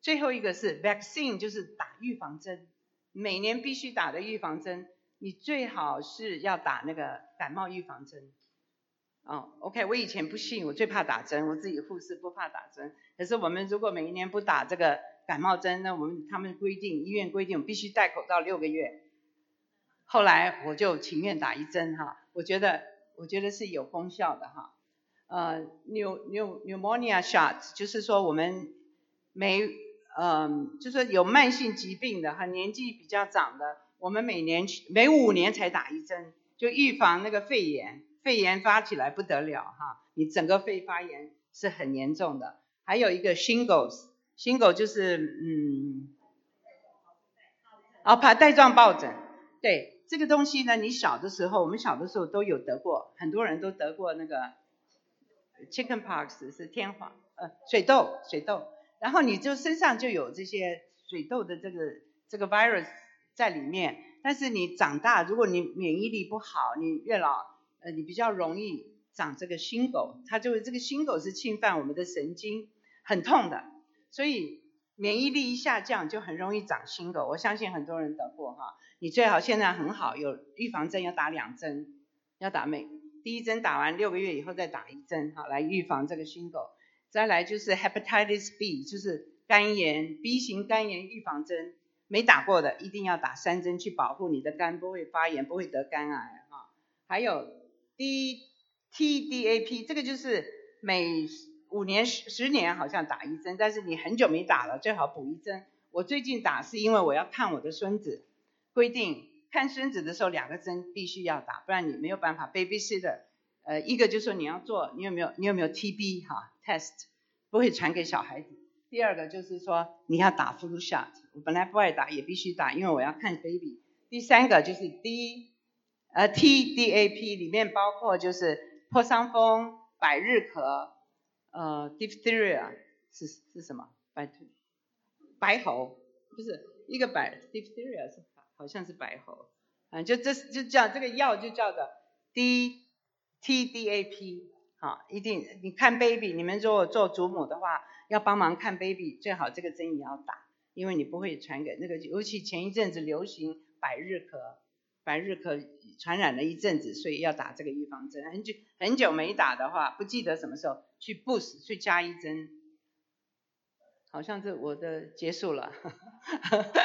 [0.00, 2.66] 最后一个是 vaccine，就是打预防针，
[3.12, 4.88] 每年必须打的预防针，
[5.18, 8.32] 你最好是要打那个感冒预防针。
[9.22, 12.94] 哦，OK，我以前不信，我最怕打针，我自己护士不怕打针。
[13.16, 14.98] 可是我们如果每一年不打这个。
[15.26, 19.02] 感冒针，那我们他们规定医院规定我必须戴口罩六个月。
[20.04, 22.82] 后来我就情愿打一针哈，我觉得
[23.16, 24.74] 我觉得是有功效的哈。
[25.26, 28.68] 呃，new new pneumonia shot 就是说我们
[29.32, 29.66] 每
[30.18, 42.60] 嗯就是有慢性疾病的和年纪比较长的，我们每年每五年才打一针，就预防那个肺炎，肺炎发起来不得了哈，你整个肺发炎是很严重的。
[42.84, 44.13] 还有一个 shingles。
[44.36, 46.08] 新狗就是嗯，
[48.04, 49.14] 哦，怕带状疱疹，
[49.62, 54.52] 对这个东西呢，你小的时候，我们小的时候都有得过，很多人都得过那个
[55.70, 58.66] chicken pox 是天花呃水痘水痘，
[59.00, 61.78] 然后你就身上就有这些水痘的这个
[62.28, 62.86] 这个 virus
[63.34, 67.46] 在里面，但是你长大，如果你免疫力不好，你越老
[67.80, 72.68] 呃你比较容易长这个新狗，它就这个新狗是侵犯我们的神经，
[73.04, 73.73] 很痛的。
[74.14, 74.62] 所以
[74.94, 78.76] 免疫力一下降就很容易长新狗，我相信很多人得过哈。
[79.00, 81.88] 你最好现在很好，有预防针要打两针，
[82.38, 82.86] 要打每
[83.24, 86.60] 第一针打完六个月以后再打一针哈，来预防这个新狗。
[87.10, 91.74] 再来就是 hepatitis B，就是肝炎 B 型肝炎预防针，
[92.06, 96.70] 没打过的一定要打三针去保护你的肝不会发炎，不会得肝癌哈。
[97.08, 97.48] 还有
[97.96, 98.38] D
[98.92, 100.46] T D A P，这个就是
[100.82, 101.26] 每
[101.74, 105.66] 五年十十年好像打一针，但是你很久没打了，最好补一针。
[105.90, 108.24] 我最近打是因为我要看我的孙子，
[108.72, 113.24] 规定看孙子的时候两个针必须要打，不然你没有办法 baby sit 的。
[113.64, 116.92] 呃，一个就是说你要做，你有没有你有没有 TB 哈 test
[117.50, 118.46] 不会传给小孩子。
[118.88, 123.82] 第二个就是说你要打 flu shot，我本来不爱打也必须打，因为我要看 baby。
[124.08, 125.50] 第三个就是 D
[126.12, 130.93] 呃 TDAP 里面包括就是破伤风、百日咳。
[131.54, 132.74] 呃，diphtheria
[133.12, 133.88] 是是什么？
[134.12, 134.44] 白兔
[135.38, 135.96] 白喉，
[136.30, 138.24] 不是一个白 diphtheria 是
[138.56, 139.50] 好像是白喉，
[139.90, 141.88] 啊，就这就叫这个药就叫做
[142.32, 142.82] D
[143.40, 144.50] T D A P，
[144.80, 150.34] 好，一定你看 baby，你们如果做祖母的话，要帮忙看 baby，最好这个针也要打，
[150.74, 154.56] 因为你不会传给那个，尤其前一阵子流行百日咳，
[155.04, 155.64] 白日咳
[156.00, 160.82] 传染了一阵子，所以要打这个预防针，很久很久没打的话，不记得什么时候。
[160.98, 162.48] 去 boost 去加一针，
[164.10, 165.70] 好像这我的结束了。